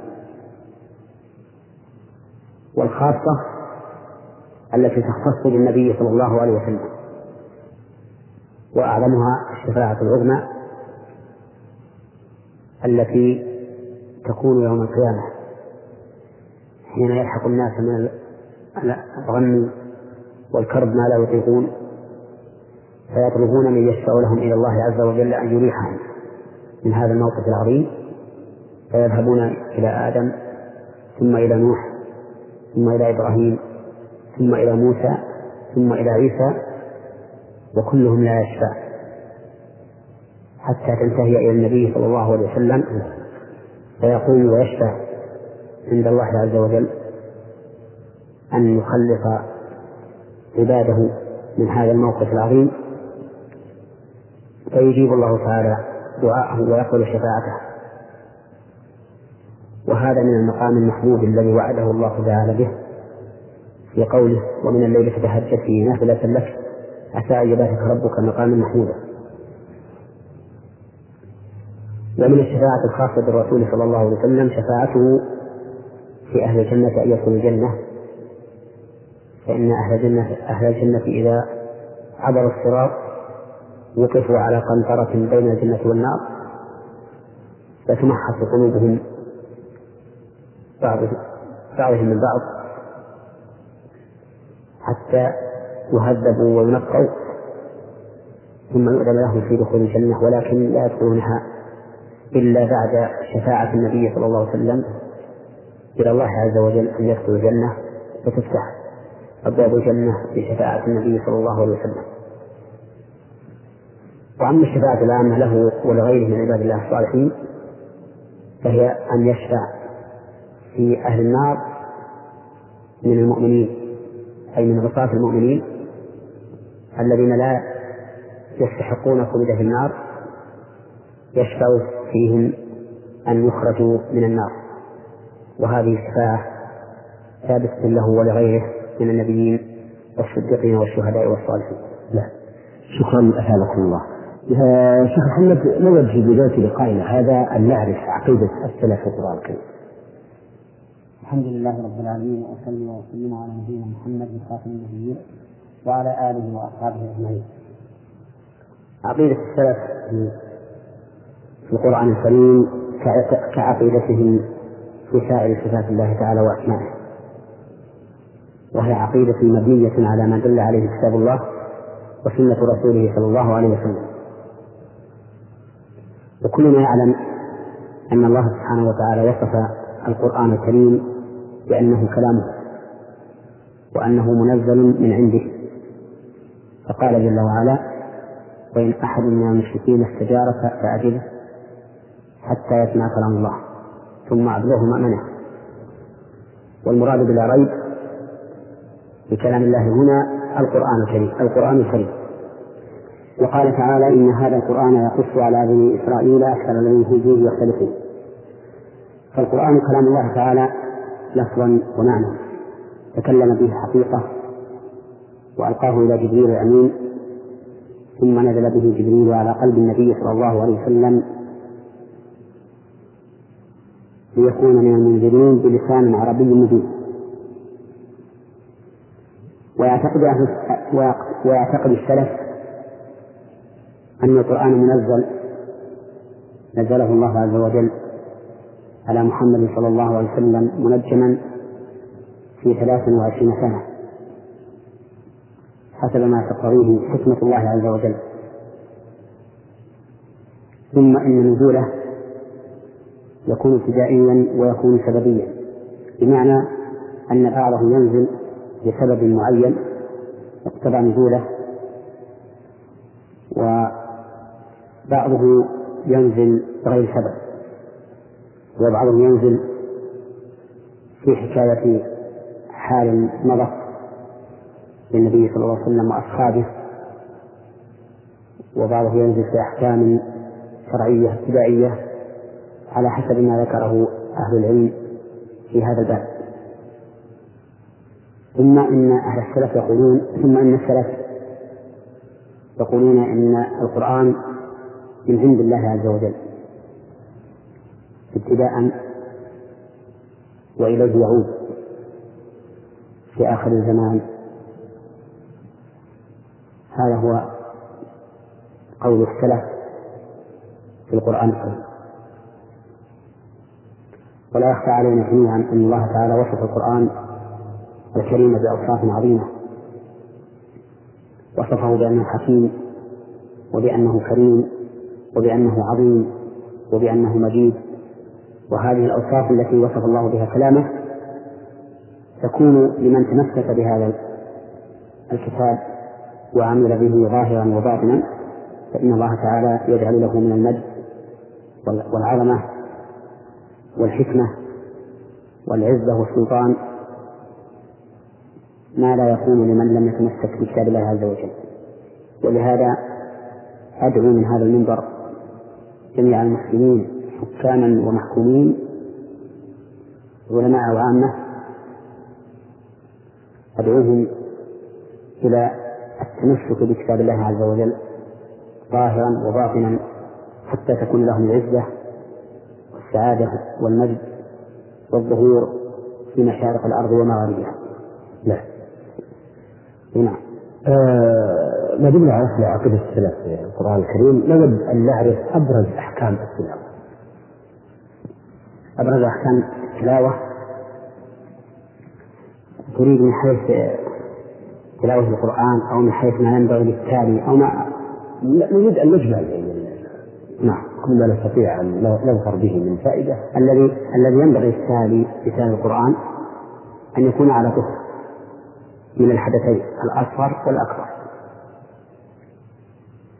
والخاصة 2.78 3.40
التي 4.74 5.02
تختص 5.02 5.44
بالنبي 5.44 5.96
صلى 6.00 6.10
الله 6.10 6.42
عليه 6.42 6.52
وسلم 6.52 6.90
وأعظمها 8.76 9.46
الشفاعة 9.54 9.98
العظمى 10.02 10.44
التي 12.86 13.48
تكون 14.26 14.64
يوم 14.64 14.82
القيامة. 14.82 15.24
حين 16.94 17.12
يلحق 17.12 17.46
الناس 17.46 17.72
من 17.80 18.10
الغم 19.30 19.70
والكرب 20.54 20.88
ما 20.88 21.08
لا 21.10 21.24
يطيقون 21.24 21.72
فيطلبون 23.14 23.72
من 23.72 23.88
يشفع 23.90 24.14
لهم 24.14 24.38
إلى 24.38 24.54
الله 24.54 24.84
عز 24.84 25.02
وجل 25.02 25.34
أن 25.34 25.52
يريحهم 25.58 26.00
من 26.86 26.94
هذا 26.94 27.14
الموقف 27.14 27.48
العظيم 27.48 27.92
فيذهبون 28.92 29.40
إلى 29.50 29.88
آدم 29.88 30.32
ثم 31.20 31.36
إلى 31.36 31.56
نوح 31.56 31.91
ثم 32.76 32.90
إلى 32.90 33.10
إبراهيم 33.10 33.60
ثم 34.38 34.56
إلى 34.56 34.74
موسى 34.76 35.18
ثم 35.76 35.94
إلى 35.94 36.10
عيسى 36.10 36.62
وكلهم 37.78 38.24
لا 38.24 38.42
يشفع 38.42 38.74
حتى 40.60 40.96
تنتهي 40.96 41.38
إلى 41.38 41.52
النبي 41.52 41.94
صلى 41.94 42.06
الله 42.06 42.32
عليه 42.34 42.52
وسلم 42.52 42.84
فيقوم 44.02 44.46
ويشفع 44.46 44.96
عند 45.92 46.08
الله 46.08 46.24
عز 46.24 46.56
وجل 46.56 46.90
أن 48.54 48.78
يخلص 48.78 49.42
عباده 50.58 51.10
من 51.58 51.70
هذا 51.70 51.92
الموقف 51.92 52.34
العظيم 52.34 52.72
فيجيب 54.72 55.14
الله 55.14 55.38
تعالى 55.46 55.78
دعاءه 56.22 56.62
ويقبل 56.62 57.06
شفاعته. 57.06 57.71
وهذا 59.92 60.24
من 60.24 60.36
المقام 60.40 60.78
المحمود 60.78 61.24
الذي 61.24 61.54
وعده 61.54 61.92
الله 61.92 62.26
تعالى 62.26 62.54
به 62.54 62.72
في 63.96 64.04
قوله 64.06 64.42
ومن 64.66 64.84
الليل 64.84 65.12
فتهجد 65.12 65.60
فيه 65.60 65.90
نافلة 65.90 66.26
لك 66.26 66.56
عسى 67.14 67.42
أن 67.42 67.50
يبارك 67.50 67.80
ربك 67.80 68.20
مقاما 68.20 68.56
محمودا. 68.56 68.94
ومن 72.20 72.40
الشفاعة 72.40 72.84
الخاصة 72.86 73.26
بالرسول 73.26 73.68
صلى 73.72 73.84
الله 73.84 73.98
عليه 73.98 74.18
وسلم 74.18 74.50
شفاعته 74.50 75.20
في 76.32 76.44
أهل 76.46 76.60
الجنة 76.60 77.04
أن 77.04 77.12
يدخلوا 77.12 77.36
الجنة. 77.36 77.76
فإن 79.48 79.72
أهل 79.72 79.94
الجنة 79.96 80.38
أهل 80.50 80.66
الجنة 80.66 81.02
إذا 81.02 81.44
عبروا 82.20 82.52
الصراط 82.52 82.92
وقفوا 83.98 84.38
على 84.38 84.62
قنطرة 84.70 85.14
بين 85.14 85.52
الجنة 85.52 85.80
والنار 85.86 86.20
فتمحص 87.88 88.36
قلوبهم 88.54 89.00
بعضهم 91.78 92.06
من 92.06 92.22
بعض. 92.22 92.42
حتى 94.82 95.32
يهذبوا 95.94 96.62
وينقوا 96.62 97.08
ثم 98.74 98.90
يؤذن 98.90 99.22
لهم 99.22 99.42
في 99.42 99.58
دخول 99.58 99.82
الجنة 99.82 100.24
ولكن 100.24 100.72
لا 100.74 100.86
يدخلونها 100.86 101.44
إلا 102.36 102.60
بعد 102.66 103.10
شفاعة 103.34 103.74
النبي 103.74 104.16
صلى 104.16 104.26
الله 104.26 104.40
عليه 104.40 104.50
وسلم 104.50 104.84
إلى 106.00 106.12
الله 106.12 106.28
عز 106.28 106.58
وجل 106.58 106.88
أن 106.88 107.06
يدخلوا 107.06 107.38
الجنة 107.38 107.78
فتفتح 108.26 108.76
أبواب 109.46 109.76
الجنة 109.76 110.14
بشفاعة 110.36 110.86
النبي 110.88 111.22
صلى 111.26 111.36
الله 111.36 111.62
عليه 111.62 111.72
وسلم. 111.80 112.04
وأما 114.42 114.64
الشفاعة 114.64 115.04
العامة 115.04 115.38
له 115.38 115.72
ولغيره 115.86 116.28
من 116.28 116.42
عباد 116.42 116.62
الله 116.62 116.86
الصالحين 116.86 117.32
فهي 118.64 118.96
أن 119.14 119.28
يشفع 119.28 119.81
في 120.76 121.02
أهل 121.06 121.20
النار 121.20 121.58
من 123.04 123.20
المؤمنين 123.20 123.70
أي 124.58 124.66
من 124.66 124.88
عصاة 124.88 125.14
المؤمنين 125.14 125.64
الذين 127.00 127.38
لا 127.38 127.62
يستحقون 128.60 129.26
خلود 129.26 129.46
في 129.46 129.62
النار 129.62 129.92
يشفع 131.34 131.68
فيهم 132.12 132.54
أن 133.28 133.48
يخرجوا 133.48 133.98
من 134.14 134.24
النار 134.24 134.52
وهذه 135.60 135.94
الشفاعة 135.94 136.46
ثابتة 137.48 137.88
له 137.88 138.10
ولغيره 138.10 138.64
من 139.00 139.10
النبيين 139.10 139.60
والصديقين 140.18 140.78
والشهداء 140.78 141.28
والصالحين. 141.28 141.78
نعم. 142.14 142.30
شكرا 143.00 143.30
أثابكم 143.30 143.82
الله. 143.82 144.02
شيخ 145.08 145.26
محمد 145.32 145.82
نود 145.82 146.06
في 146.06 146.22
بداية 146.22 146.68
لقائنا 146.68 147.20
هذا 147.20 147.56
أن 147.56 147.68
نعرف 147.68 147.98
عقيدة 147.98 148.50
السلف 148.66 149.08
القرآن 149.08 149.38
الكريم. 149.38 149.71
الحمد 151.22 151.46
لله 151.46 151.84
رب 151.84 152.00
العالمين 152.00 152.44
وصلي 152.44 152.88
وسلم 152.88 153.34
على 153.34 153.52
نبينا 153.54 153.86
محمد 153.86 154.30
خاتم 154.50 154.70
النبيين 154.72 155.18
وعلى 155.86 156.30
آله 156.32 156.56
وأصحابه 156.56 157.12
أجمعين. 157.16 157.44
عقيدة 159.06 159.38
السلف 159.42 159.78
في 161.68 161.74
القرآن 161.74 162.10
الكريم 162.12 162.68
كعقيدتهم 163.56 164.40
في 165.12 165.20
سائر 165.30 165.62
صفات 165.66 165.86
الله 165.90 166.14
تعالى 166.20 166.42
وأسمائه 166.42 166.92
وهي 168.76 168.94
عقيدة 168.94 169.36
مبنية 169.44 170.08
على 170.10 170.28
ما 170.28 170.38
دل 170.40 170.60
عليه 170.60 170.88
كتاب 170.98 171.16
الله 171.16 171.40
وسنة 172.26 172.58
رسوله 172.74 173.16
صلى 173.16 173.26
الله 173.26 173.54
عليه 173.54 173.68
وسلم 173.68 174.06
وكلنا 176.46 176.82
يعلم 176.82 177.16
أن 178.12 178.26
الله 178.26 178.42
سبحانه 178.50 178.90
وتعالى 178.90 179.30
وصف 179.30 179.81
القرآن 180.08 180.54
الكريم 180.54 181.04
بأنه 181.70 182.10
كلامه 182.16 182.46
وأنه 183.96 184.32
منزل 184.32 184.78
من 184.78 185.14
عنده. 185.14 185.42
فقال 186.90 187.14
جل 187.14 187.40
وعلا 187.40 187.80
وإن 188.76 188.94
أحد 189.04 189.24
من 189.24 189.48
المشركين 189.52 190.04
استجارك 190.06 190.74
فأجبه 190.82 191.22
حتى 192.42 192.76
يسمع 192.76 193.08
كلام 193.16 193.38
الله 193.38 193.54
ثم 194.30 194.48
أبلغه 194.50 194.86
مأمنه 194.86 195.22
والمراد 196.86 197.20
بلا 197.20 197.46
ريب 197.46 197.70
بكلام 199.32 199.64
الله 199.64 199.82
هنا 199.82 200.42
القرآن 200.60 201.02
الكريم 201.08 201.32
القرآن 201.42 201.80
الكريم. 201.80 202.10
وقال 203.42 203.72
تعالى 203.78 204.08
إن 204.08 204.30
هذا 204.32 204.56
القرآن 204.56 204.94
يقص 204.96 205.38
على 205.38 205.68
بني 205.68 206.04
إسرائيل 206.04 206.44
أكثر 206.44 206.72
الذين 206.72 207.04
هم 207.04 207.22
فيه 207.22 207.48
يختلفون 207.48 207.92
فالقرآن 209.36 209.80
كلام 209.80 210.08
الله 210.08 210.34
تعالى 210.36 210.70
لفظا 211.36 211.80
ومعنى. 211.98 212.38
تكلم 213.16 213.56
به 213.56 213.72
حقيقة 213.74 214.24
وألقاه 215.60 216.00
إلى 216.00 216.18
جبريل 216.18 216.50
الأمين 216.50 216.92
ثم 218.20 218.40
نزل 218.40 218.70
به 218.70 218.96
جبريل 219.00 219.34
على 219.34 219.52
قلب 219.52 219.78
النبي 219.78 220.14
صلى 220.14 220.32
الله 220.32 220.62
عليه 220.62 220.82
وسلم 220.82 221.24
ليكون 224.38 224.76
من 224.76 224.96
المنذرين 224.96 225.58
بلسان 225.60 226.16
عربي 226.16 226.44
مبين. 226.44 226.92
ويعتقد 229.80 230.22
ويعتقد 231.46 231.92
السلف 231.92 232.30
أن 234.24 234.38
القرآن 234.38 234.72
منزل 234.72 235.26
نزله 236.78 237.06
الله 237.06 237.40
عز 237.40 237.56
وجل 237.56 237.92
على 239.08 239.24
محمد 239.24 239.70
صلى 239.76 239.88
الله 239.88 240.18
عليه 240.18 240.34
وسلم 240.34 240.72
منجما 240.80 241.38
في 242.62 242.74
ثلاث 242.74 243.10
وعشرين 243.10 243.52
سنة. 243.62 243.82
حسب 245.94 246.20
ما 246.20 246.50
تقتضيه 246.50 247.10
حكمة 247.10 247.38
الله 247.44 247.58
عز 247.58 247.86
وجل. 247.86 248.16
ثم 250.94 251.18
إن 251.18 251.54
نزوله 251.54 251.94
يكون 253.48 253.74
ابتدائيا 253.82 254.48
ويكون 254.56 255.00
سببيا. 255.08 255.48
بمعنى 256.20 256.68
أن 257.32 257.50
بعضه 257.50 257.82
ينزل 257.82 258.28
لسبب 258.86 259.24
معين 259.24 259.76
اقتضى 260.66 260.98
نزوله 260.98 261.46
وبعضه 265.08 265.66
ينزل 266.06 266.64
بغير 266.86 267.06
سبب. 267.06 267.51
وبعضه 268.80 269.20
ينزل 269.20 269.60
في 271.24 271.36
حكاية 271.36 272.04
حال 272.70 273.30
مضت 273.44 273.74
للنبي 275.12 275.50
صلى 275.54 275.64
الله 275.64 275.76
عليه 275.76 275.86
وسلم 275.86 276.12
وأصحابه 276.12 276.66
وبعضه 278.76 279.14
ينزل 279.14 279.44
في 279.44 279.60
أحكام 279.60 280.20
شرعية 280.92 281.34
ابتدائية 281.34 282.06
على 282.92 283.10
حسب 283.10 283.40
ما 283.40 283.62
ذكره 283.62 284.08
أهل 284.38 284.58
العلم 284.58 284.94
في 285.72 285.84
هذا 285.84 286.02
الباب. 286.02 286.28
ثم 288.58 288.80
إن 288.80 289.12
أهل 289.12 289.40
السلف 289.50 289.76
يقولون 289.76 290.22
ثم 290.42 290.58
إن 290.58 290.74
السلف 290.76 291.08
يقولون 292.80 293.18
إن 293.24 293.66
القرآن 293.82 294.36
من 295.28 295.40
عند 295.40 295.60
الله 295.60 295.78
عز 295.90 296.08
وجل. 296.08 296.34
ابتداء 298.36 298.92
وإليه 300.78 301.22
يعود 301.22 301.46
في 303.36 303.54
آخر 303.54 303.72
الزمان. 303.72 304.22
هذا 306.92 307.16
هو 307.16 307.50
قول 309.02 309.22
السلف 309.22 309.64
في 311.10 311.14
القرآن 311.14 311.50
الكريم. 311.50 311.84
ولا 314.56 314.72
يخفى 314.72 314.90
علينا 314.90 315.30
جميعا 315.30 315.56
أن 315.56 315.84
الله 315.86 316.06
تعالى 316.14 316.34
وصف 316.34 316.64
القرآن 316.64 317.10
الكريم 318.16 318.54
بأوصاف 318.54 319.06
عظيمة. 319.06 319.48
وصفه 321.58 321.98
بأنه 321.98 322.24
حكيم 322.24 322.72
وبأنه 323.74 324.20
كريم 324.30 324.70
وبأنه 325.36 325.86
عظيم 325.92 326.32
وبأنه 326.94 327.38
مجيد. 327.38 327.91
وهذه 328.72 329.06
الأوصاف 329.06 329.52
التي 329.52 329.78
وصف 329.78 330.06
الله 330.06 330.30
بها 330.30 330.46
كلامه 330.46 330.90
تكون 332.44 332.86
لمن 332.86 333.26
تمسك 333.26 333.68
بهذا 333.68 334.14
الكتاب 335.32 335.80
وعمل 336.56 337.00
به 337.00 337.30
ظاهرا 337.30 337.78
وباطنا 337.78 338.24
فإن 338.94 339.14
الله 339.14 339.36
تعالى 339.36 339.80
يجعل 339.88 340.22
له 340.22 340.40
من 340.40 340.52
المجد 340.52 340.84
والعظمة 341.88 342.64
والحكمة 343.98 344.50
والعزة 345.68 346.20
والسلطان 346.20 346.76
ما 348.98 349.16
لا 349.16 349.30
يكون 349.30 349.68
لمن 349.68 349.94
لم 349.94 350.08
يتمسك 350.08 350.62
بكتاب 350.62 350.88
الله 350.88 351.00
عز 351.00 351.24
وجل. 351.24 351.52
ولهذا 352.44 352.98
أدعو 354.02 354.24
من 354.24 354.46
هذا 354.46 354.64
المنبر 354.64 355.04
جميع 356.18 356.42
المسلمين 356.42 357.21
حكاما 357.42 358.08
ومحكومين 358.08 358.80
علماء 360.52 360.94
وعامة 360.96 361.34
أدعوهم 363.80 364.28
إلى 365.44 365.72
التمسك 366.22 366.84
بكتاب 366.84 367.22
الله 367.22 367.46
عز 367.46 367.62
وجل 367.62 367.94
ظاهرا 368.92 369.44
وباطنا 369.48 370.00
حتى 370.68 370.96
تكون 370.96 371.26
لهم 371.26 371.50
العزة 371.52 371.84
والسعادة 372.94 373.52
والمجد 373.82 374.18
والظهور 375.14 375.70
في 376.36 376.44
مشارق 376.44 376.86
الأرض 376.86 377.12
ومغاربها. 377.12 377.74
نعم. 378.46 378.62
نعم. 380.16 380.38
ما 382.00 382.10
دمنا 382.10 382.34
عرفنا 382.34 382.68
عقيدة 382.68 382.96
السلف 382.96 383.34
في 383.44 383.64
القرآن 383.64 384.00
الكريم 384.00 384.44
نود 384.48 384.82
أن 384.82 385.06
نعرف 385.06 385.38
أبرز 385.54 385.86
أحكام 385.98 386.34
التلاوة. 386.34 386.91
أبرز 389.02 389.24
أحكام 389.24 389.64
التلاوة 389.96 390.34
تريد 392.98 393.22
من 393.22 393.34
حيث 393.34 393.92
تلاوة 395.02 395.28
القرآن 395.28 395.82
أو 395.92 396.00
من 396.00 396.12
حيث 396.12 396.34
ما 396.34 396.58
ينبغي 396.58 396.84
للتالي 396.84 397.48
أو 397.48 397.56
ما 397.56 397.86
نريد 398.44 398.98
أن 398.98 399.12
نجمل 399.12 399.32
يعني 399.50 399.72
نعم. 400.62 400.84
كل 401.06 401.20
ما 401.20 401.28
نستطيع 401.28 401.82
أن 401.82 402.04
نظفر 402.04 402.56
به 402.56 402.80
من 402.80 402.98
فائدة. 403.04 403.36
الذي 403.58 403.98
الذي 404.16 404.40
ينبغي 404.42 404.70
التالي 404.70 405.28
لتالي 405.46 405.74
القرآن 405.74 406.16
أن 407.18 407.24
يكون 407.24 407.52
على 407.52 407.72
طهر 407.72 407.98
من 409.18 409.32
الحدثين 409.32 409.82
الأصغر 410.04 410.64
والأكبر. 410.68 411.06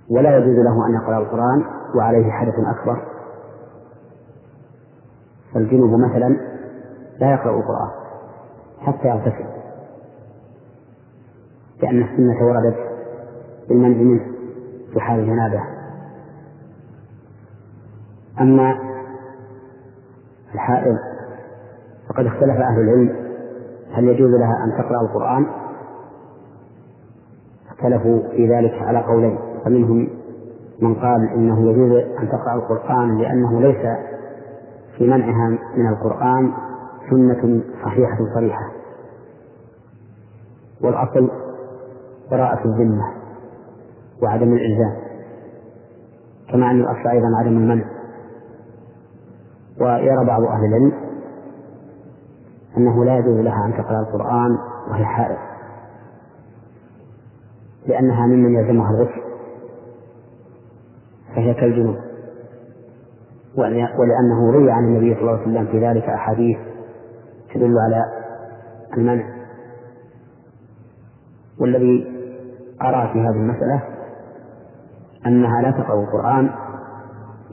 ولا 0.10 0.38
يجوز 0.38 0.56
له 0.56 0.88
أن 0.88 0.94
يقرأ 0.94 1.18
القرآن 1.18 1.64
وعليه 1.96 2.32
حدث 2.32 2.54
أكبر 2.76 3.11
فالجنوب 5.54 6.00
مثلا 6.00 6.38
لا 7.20 7.32
يقرأ 7.32 7.60
القرآن 7.60 7.90
حتى 8.80 9.08
يغتسل 9.08 9.46
لأن 11.84 12.02
السنة 12.02 12.46
وردت 12.46 12.78
بالمنع 13.70 13.98
منه 13.98 14.22
في 14.94 15.00
حال 15.00 15.20
الجنابة. 15.20 15.64
أما 18.42 18.78
الحائض 20.54 20.98
فقد 22.10 22.26
اختلف 22.26 22.58
أهل 22.58 22.80
العلم 22.82 23.16
هل 23.92 24.08
يجوز 24.08 24.32
لها 24.32 24.64
أن 24.64 24.84
تقرأ 24.84 25.02
القرآن؟ 25.02 25.46
اختلفوا 27.72 28.20
في 28.32 28.48
ذلك 28.48 28.74
على 28.74 29.00
قولين 29.00 29.40
فمنهم 29.66 30.10
من 30.82 30.96
قال 30.96 31.30
إنه 31.30 31.72
يجوز 31.72 31.92
أن 31.92 32.30
تقرأ 32.30 32.56
القرآن 32.56 33.18
لأنه 33.18 33.62
ليس 33.62 33.98
في 34.98 35.08
منعها 35.08 35.50
من 35.78 35.88
القرآن 35.90 36.54
سنة 37.10 37.62
صحيحة 37.84 38.18
صريحة. 38.36 38.72
والأصل 40.82 41.32
براءة 42.32 42.66
الذمة 42.66 43.14
وعدم 44.24 44.54
الإلزام 44.54 44.98
كما 46.52 46.72
أن 46.72 46.80
الأصل 46.80 47.10
أيضا 47.10 47.28
عدم 47.40 47.58
المنع. 47.58 47.86
ويرى 49.82 50.26
بعض 50.26 50.44
أهل 50.44 50.66
العلم 50.66 50.92
أنه 52.78 53.06
لا 53.06 53.18
يجوز 53.18 53.38
لها 53.38 53.66
أن 53.66 53.74
تقرأ 53.74 54.00
القرآن 54.00 54.58
وهي 54.90 55.06
حائض 55.06 55.38
لأنها 57.88 58.26
ممن 58.28 58.56
يلزمها 58.56 58.92
الغسل 58.92 59.22
فهي 61.36 61.54
كالجنوب 61.54 61.96
ولأنه 63.58 64.52
روي 64.52 64.72
عن 64.72 64.84
النبي 64.84 65.14
صلى 65.14 65.22
الله 65.22 65.32
عليه 65.32 65.42
وسلم 65.42 65.66
في 65.66 65.88
ذلك 65.88 66.04
أحاديث 66.04 66.58
تدل 67.54 67.76
على 67.80 68.06
المنع. 68.98 69.26
والذي 71.62 72.08
أرى 72.82 73.10
في 73.14 73.20
هذه 73.20 73.36
المسألة 73.36 73.82
أنها 75.26 75.62
لا 75.62 75.72
تقرأ 75.72 76.04
القرآن 76.04 76.50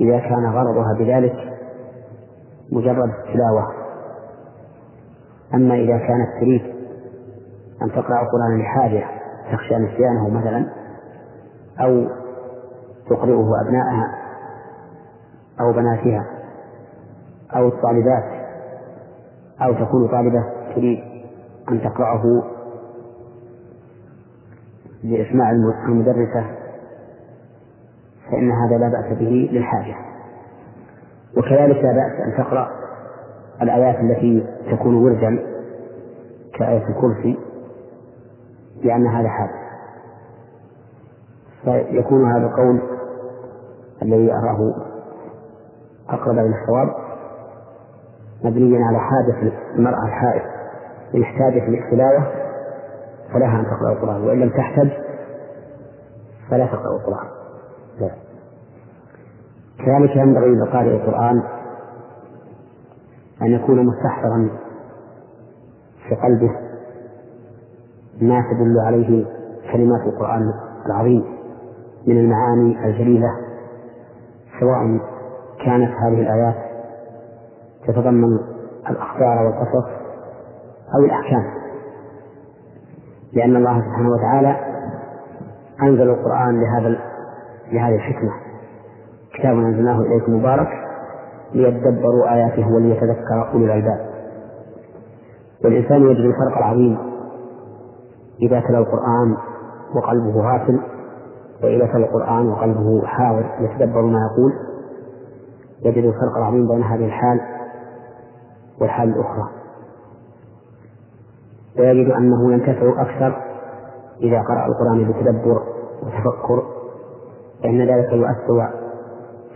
إذا 0.01 0.19
كان 0.19 0.47
غرضها 0.47 0.95
بذلك 0.99 1.37
مجرد 2.73 3.09
التلاوة 3.09 3.73
أما 5.55 5.75
إذا 5.75 5.99
كانت 5.99 6.41
تريد 6.41 6.63
أن 7.83 7.89
تقرأ 7.93 8.23
القرآن 8.23 8.61
لحاجة 8.61 9.05
تخشى 9.53 9.75
نسيانه 9.75 10.29
مثلا 10.29 10.67
أو 11.81 12.07
تقرئه 13.11 13.51
أبنائها 13.67 14.18
أو 15.61 15.73
بناتها 15.73 16.27
أو 17.57 17.69
الطالبات 17.69 18.25
أو 19.63 19.73
تكون 19.73 20.09
طالبة 20.09 20.45
تريد 20.75 20.99
أن 21.71 21.81
تقرأه 21.81 22.43
لإسماع 25.05 25.51
المدرسة 25.89 26.45
فإن 28.31 28.51
هذا 28.51 28.79
لا 28.79 28.89
بأس 28.89 29.19
به 29.19 29.49
للحاجة. 29.53 29.95
وكذلك 31.37 31.85
لا 31.85 31.93
بأس 31.93 32.21
أن 32.27 32.45
تقرأ 32.45 32.69
الآيات 33.63 34.01
التي 34.01 34.47
تكون 34.71 34.95
وردا 34.95 35.39
كآية 36.59 36.89
الكرسي 36.89 37.39
لأن 38.85 39.07
هذا 39.07 39.29
حاجة. 39.29 39.59
فيكون 41.65 42.33
هذا 42.33 42.47
القول 42.47 42.81
الذي 44.03 44.33
أراه 44.33 44.75
أقرب 46.11 46.39
إلى 46.39 46.55
الصواب 46.63 46.95
مبنيا 48.45 48.85
على 48.85 48.99
حاجة 48.99 49.53
المرأة 49.75 50.05
الحائض 50.07 50.43
إن 51.15 51.23
احتاجت 51.23 51.63
للتلاوة 51.69 52.27
فلها 53.33 53.61
أن 53.61 53.65
تقرأ 53.65 53.93
القرآن 53.93 54.23
وإن 54.27 54.41
لم 54.41 54.49
تحتج 54.51 54.91
فلا 56.51 56.67
تقرأ 56.67 56.97
القرآن 57.01 57.29
لا. 58.01 58.11
كذلك 59.79 60.17
ينبغي 60.17 60.55
لقارئ 60.55 60.91
القرآن 60.97 61.43
أن 63.43 63.47
يكون 63.47 63.87
مستحضرا 63.87 64.51
في 66.09 66.15
قلبه 66.15 66.51
ما 68.21 68.45
تدل 68.51 68.79
عليه 68.87 69.25
كلمات 69.73 70.01
القرآن 70.07 70.53
العظيم 70.87 71.25
من 72.07 72.19
المعاني 72.19 72.85
الجليلة 72.87 73.31
سواء 74.61 75.01
كانت 75.65 75.91
هذه 75.91 76.21
الآيات 76.21 76.55
تتضمن 77.87 78.39
الأخبار 78.91 79.47
والقصص 79.47 79.89
أو 80.95 81.05
الأحكام. 81.05 81.45
لأن 83.33 83.57
الله 83.57 83.81
سبحانه 83.81 84.11
وتعالى 84.11 84.57
أنزل 85.83 86.11
القرآن 86.11 86.61
لهذا 86.61 86.99
لهذه 87.73 87.95
الحكمة. 87.95 88.31
كتاب 89.35 89.57
أنزلناه 89.57 90.01
إليكم 90.01 90.35
مبارك 90.35 90.69
ليدبروا 91.55 92.35
آياته 92.35 92.73
وليتذكر 92.75 93.51
أولو 93.53 93.65
الألباب. 93.65 94.09
والإنسان 95.65 96.03
يجد 96.03 96.25
الفرق 96.25 96.59
العظيم 96.59 96.99
إذا 98.43 98.61
تلا 98.61 98.79
القرآن 98.79 99.37
وقلبه 99.95 100.41
غافل 100.41 100.81
وإذا 101.63 101.87
تلا 101.87 102.07
القرآن 102.07 102.49
وقلبه 102.49 103.07
حاضر 103.07 103.47
يتدبر 103.61 104.03
ما 104.03 104.19
يقول. 104.19 104.68
يجد 105.83 106.05
الفرق 106.05 106.37
العظيم 106.37 106.69
بين 106.69 106.83
هذه 106.83 107.05
الحال 107.05 107.41
والحال 108.81 109.09
الأخرى. 109.09 109.49
ويجد 111.79 112.11
أنه 112.11 112.53
ينتفع 112.53 113.03
أكثر 113.03 113.43
إذا 114.23 114.43
قرأ 114.43 114.67
القرآن 114.67 115.13
بتدبر 115.13 115.63
وتفكر 116.03 116.63
فإن 117.63 117.81
ذلك 117.81 118.13
يؤثر 118.13 118.69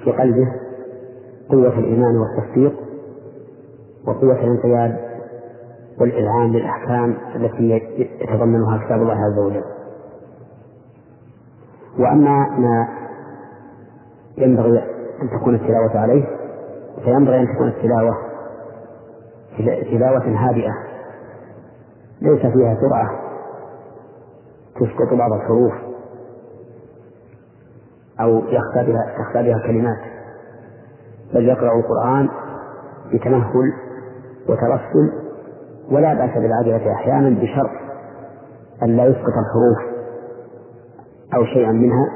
في 0.05 0.13
قلبه 0.13 0.53
قوة 1.51 1.79
الإيمان 1.79 2.17
والتصديق 2.17 2.75
وقوة 4.07 4.41
الانقياد 4.41 4.99
والإذعان 6.01 6.53
للأحكام 6.53 7.17
التي 7.35 7.71
يتضمنها 8.21 8.85
كتاب 8.87 9.03
الله 9.03 9.15
عز 9.15 9.39
وجل. 9.39 9.65
وأما 11.99 12.49
ما 12.59 12.89
ينبغي 14.39 14.92
أن 15.23 15.41
تكون 15.41 15.55
التلاوة 15.55 15.99
عليه 16.01 16.25
فينبغي 17.05 17.41
أن 17.41 17.55
تكون 17.55 17.69
التلاوة 17.69 18.17
تلاوة 19.91 20.49
هادئة 20.49 20.73
ليس 22.21 22.41
فيها 22.41 22.77
سرعة 22.81 23.11
تسقط 24.75 25.15
بعض 25.15 25.33
الحروف 25.33 25.73
أو 28.21 28.39
يخفى 28.39 28.93
بها 28.93 29.15
تخفى 29.19 29.43
بها 29.43 29.59
كلمات 29.67 29.99
بل 31.35 31.49
يقرأ 31.49 31.79
القرآن 31.79 32.29
بتمهل 33.13 33.73
وترسل 34.49 35.13
ولا 35.91 36.15
بأس 36.15 36.31
بالعجلة 36.39 36.93
أحيانا 36.93 37.41
بشرط 37.41 37.71
أن 38.83 38.97
لا 38.97 39.05
يسقط 39.05 39.33
الحروف 39.39 39.93
أو 41.35 41.45
شيئا 41.45 41.73
منها 41.73 42.07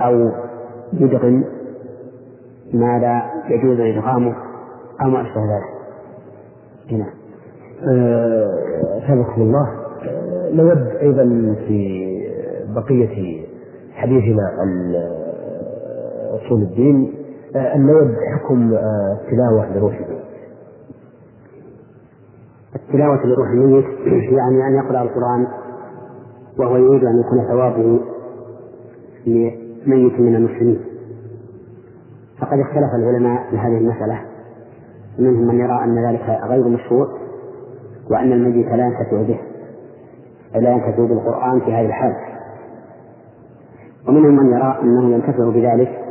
أو 0.00 0.30
يدغم 0.92 1.44
ما 2.72 2.98
لا 2.98 3.22
يجوز 3.54 3.80
إدغامه 3.80 4.34
أو 5.02 5.10
ما 5.10 5.22
أشبه 5.22 5.40
ذلك؟ 5.40 5.78
هنا. 6.90 7.06
أه 7.82 8.48
الله. 9.38 9.68
آه، 10.02 10.50
نود 10.52 10.86
أيضا 11.00 11.54
في 11.68 12.08
بقية 12.74 13.44
حديثنا 13.92 14.42
عن 14.58 14.94
آه، 14.94 16.36
أصول 16.36 16.62
الدين 16.62 17.14
آه، 17.56 17.74
أن 17.74 17.86
نود 17.86 18.14
حكم 18.34 18.72
التلاوة 18.72 19.76
لروح 19.76 19.94
الميت 19.94 20.18
التلاوة 22.76 23.26
لروح 23.26 23.48
الميت 23.48 23.84
يعني 24.32 24.66
أن 24.68 24.74
يقرأ 24.74 25.02
القرآن 25.02 25.46
وهو 26.58 26.76
يريد 26.76 27.04
أن 27.04 27.20
يكون 27.20 27.48
ثوابه 27.48 28.00
لميت 29.26 30.20
من 30.20 30.34
المسلمين. 30.36 30.87
فقد 32.40 32.58
اختلف 32.58 32.94
العلماء 32.94 33.50
في 33.50 33.58
هذه 33.58 33.78
المسألة 33.78 34.20
منهم 35.18 35.46
من 35.46 35.60
يرى 35.60 35.84
أن 35.84 36.06
ذلك 36.08 36.40
غير 36.44 36.68
مشروع 36.68 37.06
وأن 38.10 38.32
الميت 38.32 38.66
لا 38.66 38.86
ينتفع 38.86 39.22
به 39.22 39.40
لا 40.54 40.70
ينتفع 40.70 41.06
بالقرآن 41.06 41.60
في 41.60 41.72
هذه 41.72 41.86
الحال. 41.86 42.14
ومنهم 44.08 44.36
من 44.36 44.52
يرى 44.52 44.78
أنه 44.82 45.10
ينتفع 45.14 45.50
بذلك 45.50 46.04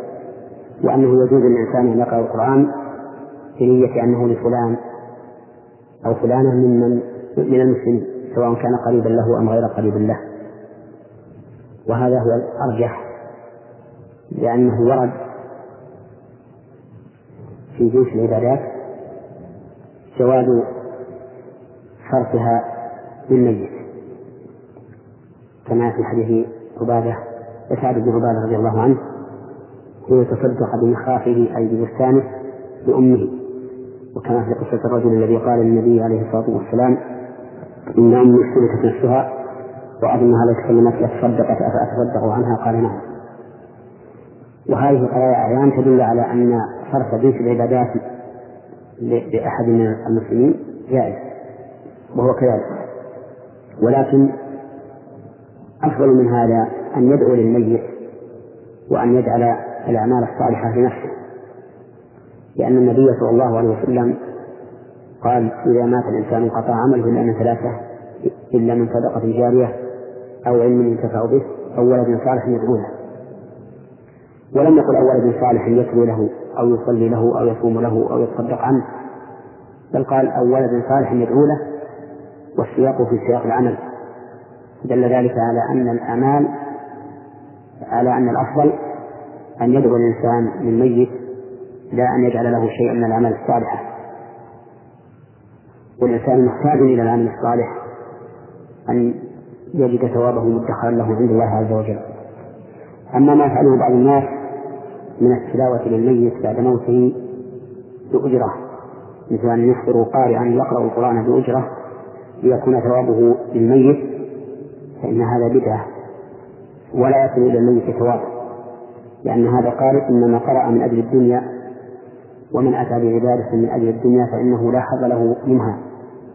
وأنه 0.84 1.24
يجوز 1.24 1.42
للإنسان 1.44 1.88
أن 1.88 2.00
يقرأ 2.00 2.20
القرآن 2.20 2.72
بنية 3.60 4.04
أنه 4.04 4.28
لفلان 4.28 4.78
أو 6.06 6.14
فلانة 6.14 6.52
ممن 6.56 7.02
من 7.38 7.62
المسلمين 7.62 8.06
سواء 8.36 8.54
كان 8.54 8.76
قريبا 8.86 9.10
له 9.10 9.40
أم 9.40 9.50
غير 9.50 9.68
قريب 9.68 9.98
له. 9.98 10.20
وهذا 11.90 12.20
هو 12.20 12.30
الأرجح 12.36 13.04
لأنه 14.32 14.82
ورد 14.82 15.27
في 17.78 17.90
جيش 17.90 18.14
العبادات 18.16 18.60
جواز 20.20 20.64
صرفها 22.12 22.64
للميت. 23.30 23.70
كما 25.68 25.92
في 25.92 26.04
حديث 26.04 26.48
عبادة 26.82 27.18
وسعد 27.72 27.96
بن 27.96 28.10
عبادة 28.10 28.46
رضي 28.46 28.56
الله 28.56 28.82
عنه 28.82 28.98
هو 30.12 30.22
يتصدق 30.22 30.76
بمخافه 30.82 31.48
أي 31.58 31.68
ببستانه 31.68 32.24
لأمه. 32.88 33.28
وكما 34.16 34.44
في 34.44 34.54
قصة 34.54 34.86
الرجل 34.86 35.24
الذي 35.24 35.38
قال 35.38 35.60
للنبي 35.60 36.02
عليه 36.02 36.22
الصلاة 36.22 36.50
والسلام 36.50 36.98
إن 37.98 38.14
أمي 38.14 38.40
اختلفت 38.42 38.86
نفسها 38.86 39.34
وأظنها 40.04 40.46
لو 40.46 40.54
تكلمت 40.64 40.94
لتصدقت 40.94 41.58
أفأتصدق 41.62 42.24
عنها؟ 42.24 42.56
قال 42.66 42.84
نعم. 42.84 43.00
وهذه 44.70 45.04
القضايا 45.04 45.36
أعيان 45.36 45.72
تدل 45.72 46.02
على 46.02 46.22
أن 46.32 46.62
صرف 46.92 47.22
جنس 47.22 47.36
العبادات 47.36 47.88
لأحد 49.34 49.68
من 49.68 49.96
المسلمين؟ 50.08 50.56
جائز. 50.90 51.16
وهو 52.16 52.34
كذلك. 52.34 52.66
ولكن 53.82 54.30
أفضل 55.84 56.08
من 56.08 56.34
هذا 56.34 56.68
أن 56.98 57.12
يدعو 57.12 57.34
للميت 57.34 57.84
وأن 58.92 59.16
يجعل 59.16 59.44
الأعمال 59.88 60.24
الصالحة 60.24 60.76
لنفسه. 60.76 61.10
لأن 62.56 62.78
النبي 62.78 63.08
صلى 63.20 63.30
الله 63.30 63.58
عليه 63.58 63.70
وسلم 63.70 64.18
قال 65.24 65.52
إذا 65.66 65.86
مات 65.86 66.04
الإنسان 66.06 66.44
انقطع 66.44 66.74
عمله 66.76 67.10
إلا 67.10 67.22
من 67.22 67.34
ثلاثة 67.34 67.70
إلا 68.54 68.76
من 68.76 68.88
صدقة 68.88 69.40
جارية 69.40 69.76
أو 70.48 70.62
علم 70.62 70.88
ينتفع 70.88 71.26
به 71.26 71.42
أو 71.78 71.84
ولد 71.84 72.20
صالح 72.26 72.48
يدعو 72.48 72.76
له 72.76 72.97
ولم 74.56 74.78
يقل 74.78 74.95
أو 74.95 75.10
ولد 75.10 75.36
صالح 75.41 75.68
يتلو 75.68 76.04
له 76.04 76.30
أو 76.60 76.76
يصلي 76.76 77.10
له 77.10 77.39
أو 77.39 77.45
يصوم 77.45 77.80
له 77.80 78.12
أو 78.12 78.24
يتصدق 78.24 78.62
عنه 78.62 78.86
بل 79.93 80.04
قال 80.04 80.28
أو 80.32 80.43
ولد 80.43 80.84
صالح 80.89 81.12
يدعو 81.12 81.45
له 81.45 81.60
والسياق 82.58 82.98
في 83.10 83.18
سياق 83.28 83.43
العمل. 83.43 83.78
دل 84.86 85.04
ذلك 85.04 85.32
على 85.32 85.62
أن 85.72 85.89
الأعمال 85.89 86.48
على 87.88 88.10
أن 88.18 88.30
الأفضل 88.30 88.74
أن 89.62 89.74
يدعو 89.74 89.95
الإنسان 89.95 90.62
للميت 90.62 91.10
لا 91.93 92.06
أن 92.16 92.24
يجعل 92.24 92.52
له 92.52 92.68
شيئا 92.68 92.93
من 92.93 93.04
الأعمال 93.04 93.34
الصالحة 93.41 93.80
والإنسان 96.02 96.45
محتاج 96.45 96.80
إلى 96.80 97.02
العمل 97.02 97.28
الصالح 97.28 97.68
أن 98.89 99.14
يجد 99.74 100.14
ثوابه 100.14 100.43
مدخرا 100.43 100.91
له 100.91 101.06
عند 101.06 101.32
الله 101.32 101.45
عز 101.45 101.72
وجل. 101.72 102.00
أما 103.16 103.36
ما 103.36 103.45
يفعله 103.45 103.80
بعض 103.80 103.91
الناس 103.91 104.24
من 105.22 105.32
التلاوة 105.38 105.88
للميت 105.88 106.34
بعد 106.43 106.59
موته 106.59 107.13
بأجرة 108.13 108.53
مثل 109.32 109.49
أن 109.49 109.70
يحضروا 109.70 110.05
قارئا 110.05 110.43
يقرأ 110.45 110.84
القرآن 110.86 111.24
بأجرة 111.26 111.70
ليكون 112.43 112.80
ثوابه 112.82 113.36
للميت 113.53 113.97
فإن 115.03 115.22
هذا 115.22 115.47
بدعة 115.47 115.86
ولا 116.93 117.26
يصل 117.26 117.41
إلى 117.41 117.59
الميت 117.59 117.97
ثواب 117.97 118.20
لأن 119.24 119.47
هذا 119.47 119.70
قارئ 119.70 120.09
إنما 120.09 120.38
قرأ 120.38 120.70
من 120.70 120.82
أجل 120.82 120.99
الدنيا 120.99 121.43
ومن 122.53 122.74
أتى 122.74 122.89
بعبادة 122.89 123.51
من 123.55 123.70
أجل 123.70 123.89
الدنيا 123.89 124.26
فإنه 124.32 124.72
لا 124.72 124.82
حظ 124.82 125.03
له 125.03 125.36
منها 125.47 125.78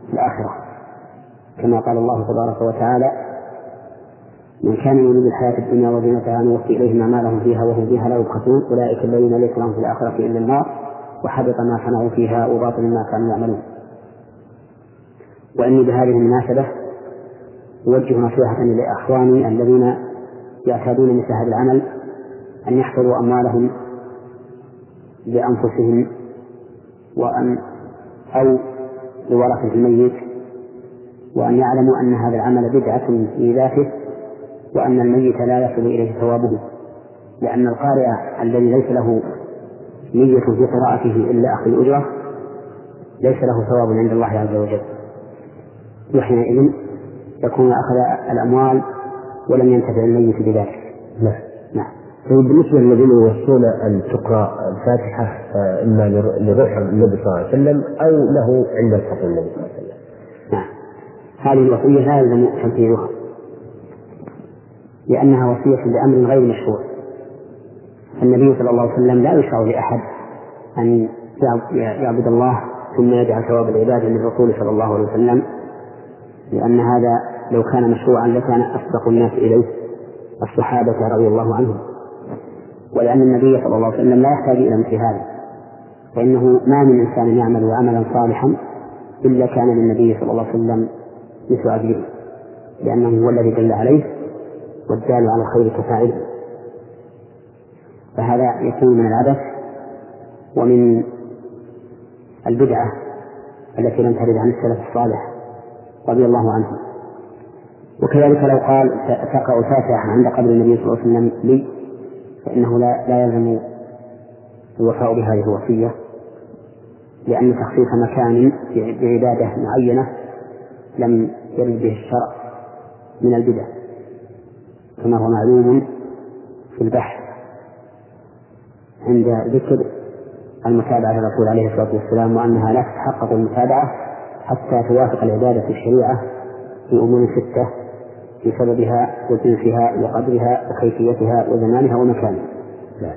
في 0.06 0.12
الآخرة 0.12 0.50
كما 1.62 1.80
قال 1.80 1.96
الله 1.98 2.22
تبارك 2.28 2.62
وتعالى 2.62 3.31
من 4.62 4.76
كان 4.76 4.98
يريد 4.98 5.26
الحياة 5.26 5.58
الدنيا 5.58 5.90
وزينتها 5.90 6.42
نوفي 6.42 6.76
إليهم 6.76 7.00
أعمالهم 7.00 7.40
فيها 7.40 7.64
وهم 7.64 7.86
فيها 7.86 8.08
لا 8.08 8.16
يبخسون. 8.16 8.62
أولئك 8.70 9.04
الذين 9.04 9.36
ليس 9.40 9.58
لهم 9.58 9.72
في 9.72 9.78
الآخرة 9.78 10.16
إلا 10.16 10.38
النار 10.38 10.66
وحبط 11.24 11.54
ما 11.60 11.86
صنعوا 11.86 12.10
فيها 12.10 12.46
وباطل 12.46 12.82
ما 12.82 13.06
كانوا 13.10 13.28
يعملون. 13.28 13.62
وإني 15.58 15.84
بهذه 15.84 16.10
المناسبة 16.10 16.66
أوجه 17.86 18.18
نصيحة 18.18 18.64
لإخواني 18.64 19.48
الذين 19.48 19.94
يعتادون 20.66 21.18
مثل 21.18 21.32
هذا 21.32 21.48
العمل 21.48 21.82
أن 22.68 22.78
يحفظوا 22.78 23.18
أموالهم 23.18 23.70
لأنفسهم 25.26 26.06
وأن 27.16 27.58
أو 28.34 28.58
لورثة 29.30 29.74
الميت 29.74 30.12
وأن 31.36 31.58
يعلموا 31.58 32.00
أن 32.00 32.14
هذا 32.14 32.36
العمل 32.36 32.80
بدعة 32.80 33.06
في 33.36 33.54
ذاته 33.54 34.01
وأن 34.76 35.00
الميت 35.00 35.36
لا 35.36 35.70
يصل 35.70 35.86
إليه 35.86 36.20
ثوابه 36.20 36.60
لأن 37.42 37.68
القارئ 37.68 38.06
الذي 38.42 38.70
ليس 38.72 38.90
له 38.90 39.22
نية 40.14 40.40
في 40.40 40.66
قراءته 40.66 41.30
إلا 41.30 41.54
أخذ 41.54 41.66
الأجرة 41.66 42.06
ليس 43.20 43.36
له 43.42 43.66
ثواب 43.68 43.98
عند 43.98 44.10
الله 44.12 44.26
عز 44.26 44.56
وجل. 44.56 44.80
وحينئذ 46.14 46.70
يكون 47.44 47.72
أخذ 47.72 48.30
الأموال 48.32 48.82
ولم 49.50 49.68
ينتفع 49.68 50.04
الميت 50.04 50.36
بذلك. 50.36 50.78
نعم. 51.22 51.34
نعم. 51.74 51.92
طيب 52.30 52.48
بالنسبة 52.48 52.78
للذين 52.78 53.10
يوصون 53.10 53.64
أن 53.64 54.02
تقرأ 54.12 54.54
الفاتحة 54.68 55.38
إما 55.82 56.08
لروح 56.40 56.76
النبي 56.76 57.16
صلى 57.16 57.24
الله 57.24 57.38
عليه 57.38 57.48
وسلم 57.48 57.84
أو 58.00 58.10
له 58.10 58.66
عند 58.76 58.92
الفصل 58.92 59.26
النبي 59.26 59.50
صلى 59.54 59.56
الله 59.56 59.68
عليه 59.74 59.74
وسلم. 59.74 59.96
نعم. 60.52 60.66
هذه 61.38 61.58
الوصية 61.58 62.06
لا 62.06 62.18
يلزم 62.18 62.62
تنفيذها. 62.62 63.08
لأنها 65.08 65.50
وصية 65.50 65.84
بأمر 65.84 66.28
غير 66.28 66.40
مشروع. 66.40 66.78
النبي 68.22 68.58
صلى 68.58 68.70
الله 68.70 68.82
عليه 68.82 68.92
وسلم 68.92 69.22
لا 69.22 69.32
يشرع 69.32 69.60
لأحد 69.60 70.00
أن 70.78 71.08
يعبد 71.72 72.26
الله 72.26 72.60
ثم 72.96 73.12
يجعل 73.12 73.44
ثواب 73.48 73.68
العبادة 73.68 74.08
للرسول 74.08 74.54
صلى 74.58 74.70
الله 74.70 74.94
عليه 74.94 75.04
وسلم 75.04 75.42
لأن 76.52 76.80
هذا 76.80 77.18
لو 77.50 77.62
كان 77.62 77.90
مشروعا 77.90 78.28
لكان 78.28 78.60
أسبق 78.62 79.08
الناس 79.08 79.32
إليه 79.32 79.64
الصحابة 80.42 81.08
رضي 81.14 81.26
الله 81.26 81.54
عنهم 81.54 81.76
ولأن 82.96 83.22
النبي 83.22 83.64
صلى 83.64 83.76
الله 83.76 83.86
عليه 83.86 83.96
وسلم 83.96 84.22
لا 84.22 84.28
يحتاج 84.32 84.56
إلى 84.56 84.76
مثل 84.76 84.94
هذا 84.94 85.24
فإنه 86.16 86.60
ما 86.66 86.84
من 86.84 87.06
إنسان 87.06 87.36
يعمل 87.38 87.70
عملا 87.78 88.04
صالحا 88.12 88.56
إلا 89.24 89.46
كان 89.46 89.68
للنبي 89.68 90.16
صلى 90.20 90.30
الله 90.30 90.42
عليه 90.42 90.54
وسلم 90.54 90.88
مثل 91.50 91.70
أجره 91.70 92.04
لأنه 92.84 93.24
هو 93.24 93.30
الذي 93.30 93.50
دل 93.50 93.72
عليه 93.72 94.04
والدال 94.90 95.28
على 95.30 95.42
الخير 95.42 95.68
كفاعله. 95.68 96.20
فهذا 98.16 98.60
يكون 98.60 98.88
من 98.98 99.06
العبث 99.06 99.38
ومن 100.56 101.04
البدعة 102.46 102.92
التي 103.78 104.02
لم 104.02 104.12
ترد 104.14 104.36
عن 104.36 104.50
السلف 104.50 104.88
الصالح 104.88 105.28
رضي 106.08 106.24
الله 106.24 106.52
عنهم 106.52 106.76
وكذلك 108.02 108.38
لو 108.44 108.58
قال 108.58 108.90
تقرأ 109.32 109.58
الفاتحة 109.58 110.10
عند 110.10 110.26
قبر 110.26 110.50
النبي 110.50 110.76
صلى 110.76 110.84
الله 110.84 110.98
عليه 110.98 111.02
وسلم 111.02 111.32
لي 111.44 111.66
فإنه 112.46 112.78
لا 112.78 113.04
لا 113.08 113.22
يلزم 113.24 113.58
الوفاء 114.80 115.14
بهذه 115.14 115.42
الوصية 115.44 115.94
لأن 117.26 117.54
تخصيص 117.54 117.88
مكان 118.10 118.52
بعبادة 118.74 119.50
معينة 119.56 120.08
لم 120.98 121.30
يرد 121.56 121.82
به 121.82 121.92
الشرع 121.92 122.32
من 123.20 123.34
البدع. 123.34 123.64
كما 125.04 125.16
هو 125.18 125.28
معلوم 125.30 125.86
في 126.76 126.84
البحث 126.84 127.22
عند 129.06 129.26
ذكر 129.54 129.86
المتابعة 130.66 131.12
للرسول 131.12 131.48
عليه 131.48 131.66
الصلاة 131.66 131.94
والسلام 131.94 132.36
وأنها 132.36 132.72
لا 132.72 132.82
تتحقق 132.82 133.32
المتابعة 133.32 133.90
حتى 134.44 134.88
توافق 134.88 135.22
العبادة 135.22 135.60
في 135.60 135.70
الشريعة 135.72 136.22
في 136.90 136.96
أمور 136.96 137.26
ستة 137.26 137.68
في 138.42 138.52
سببها 138.58 139.14
وجنسها 139.30 139.94
وقدرها 140.00 140.70
وكيفيتها 140.70 141.46
وزمانها 141.48 141.96
ومكانها. 141.96 142.46
نعم. 143.02 143.14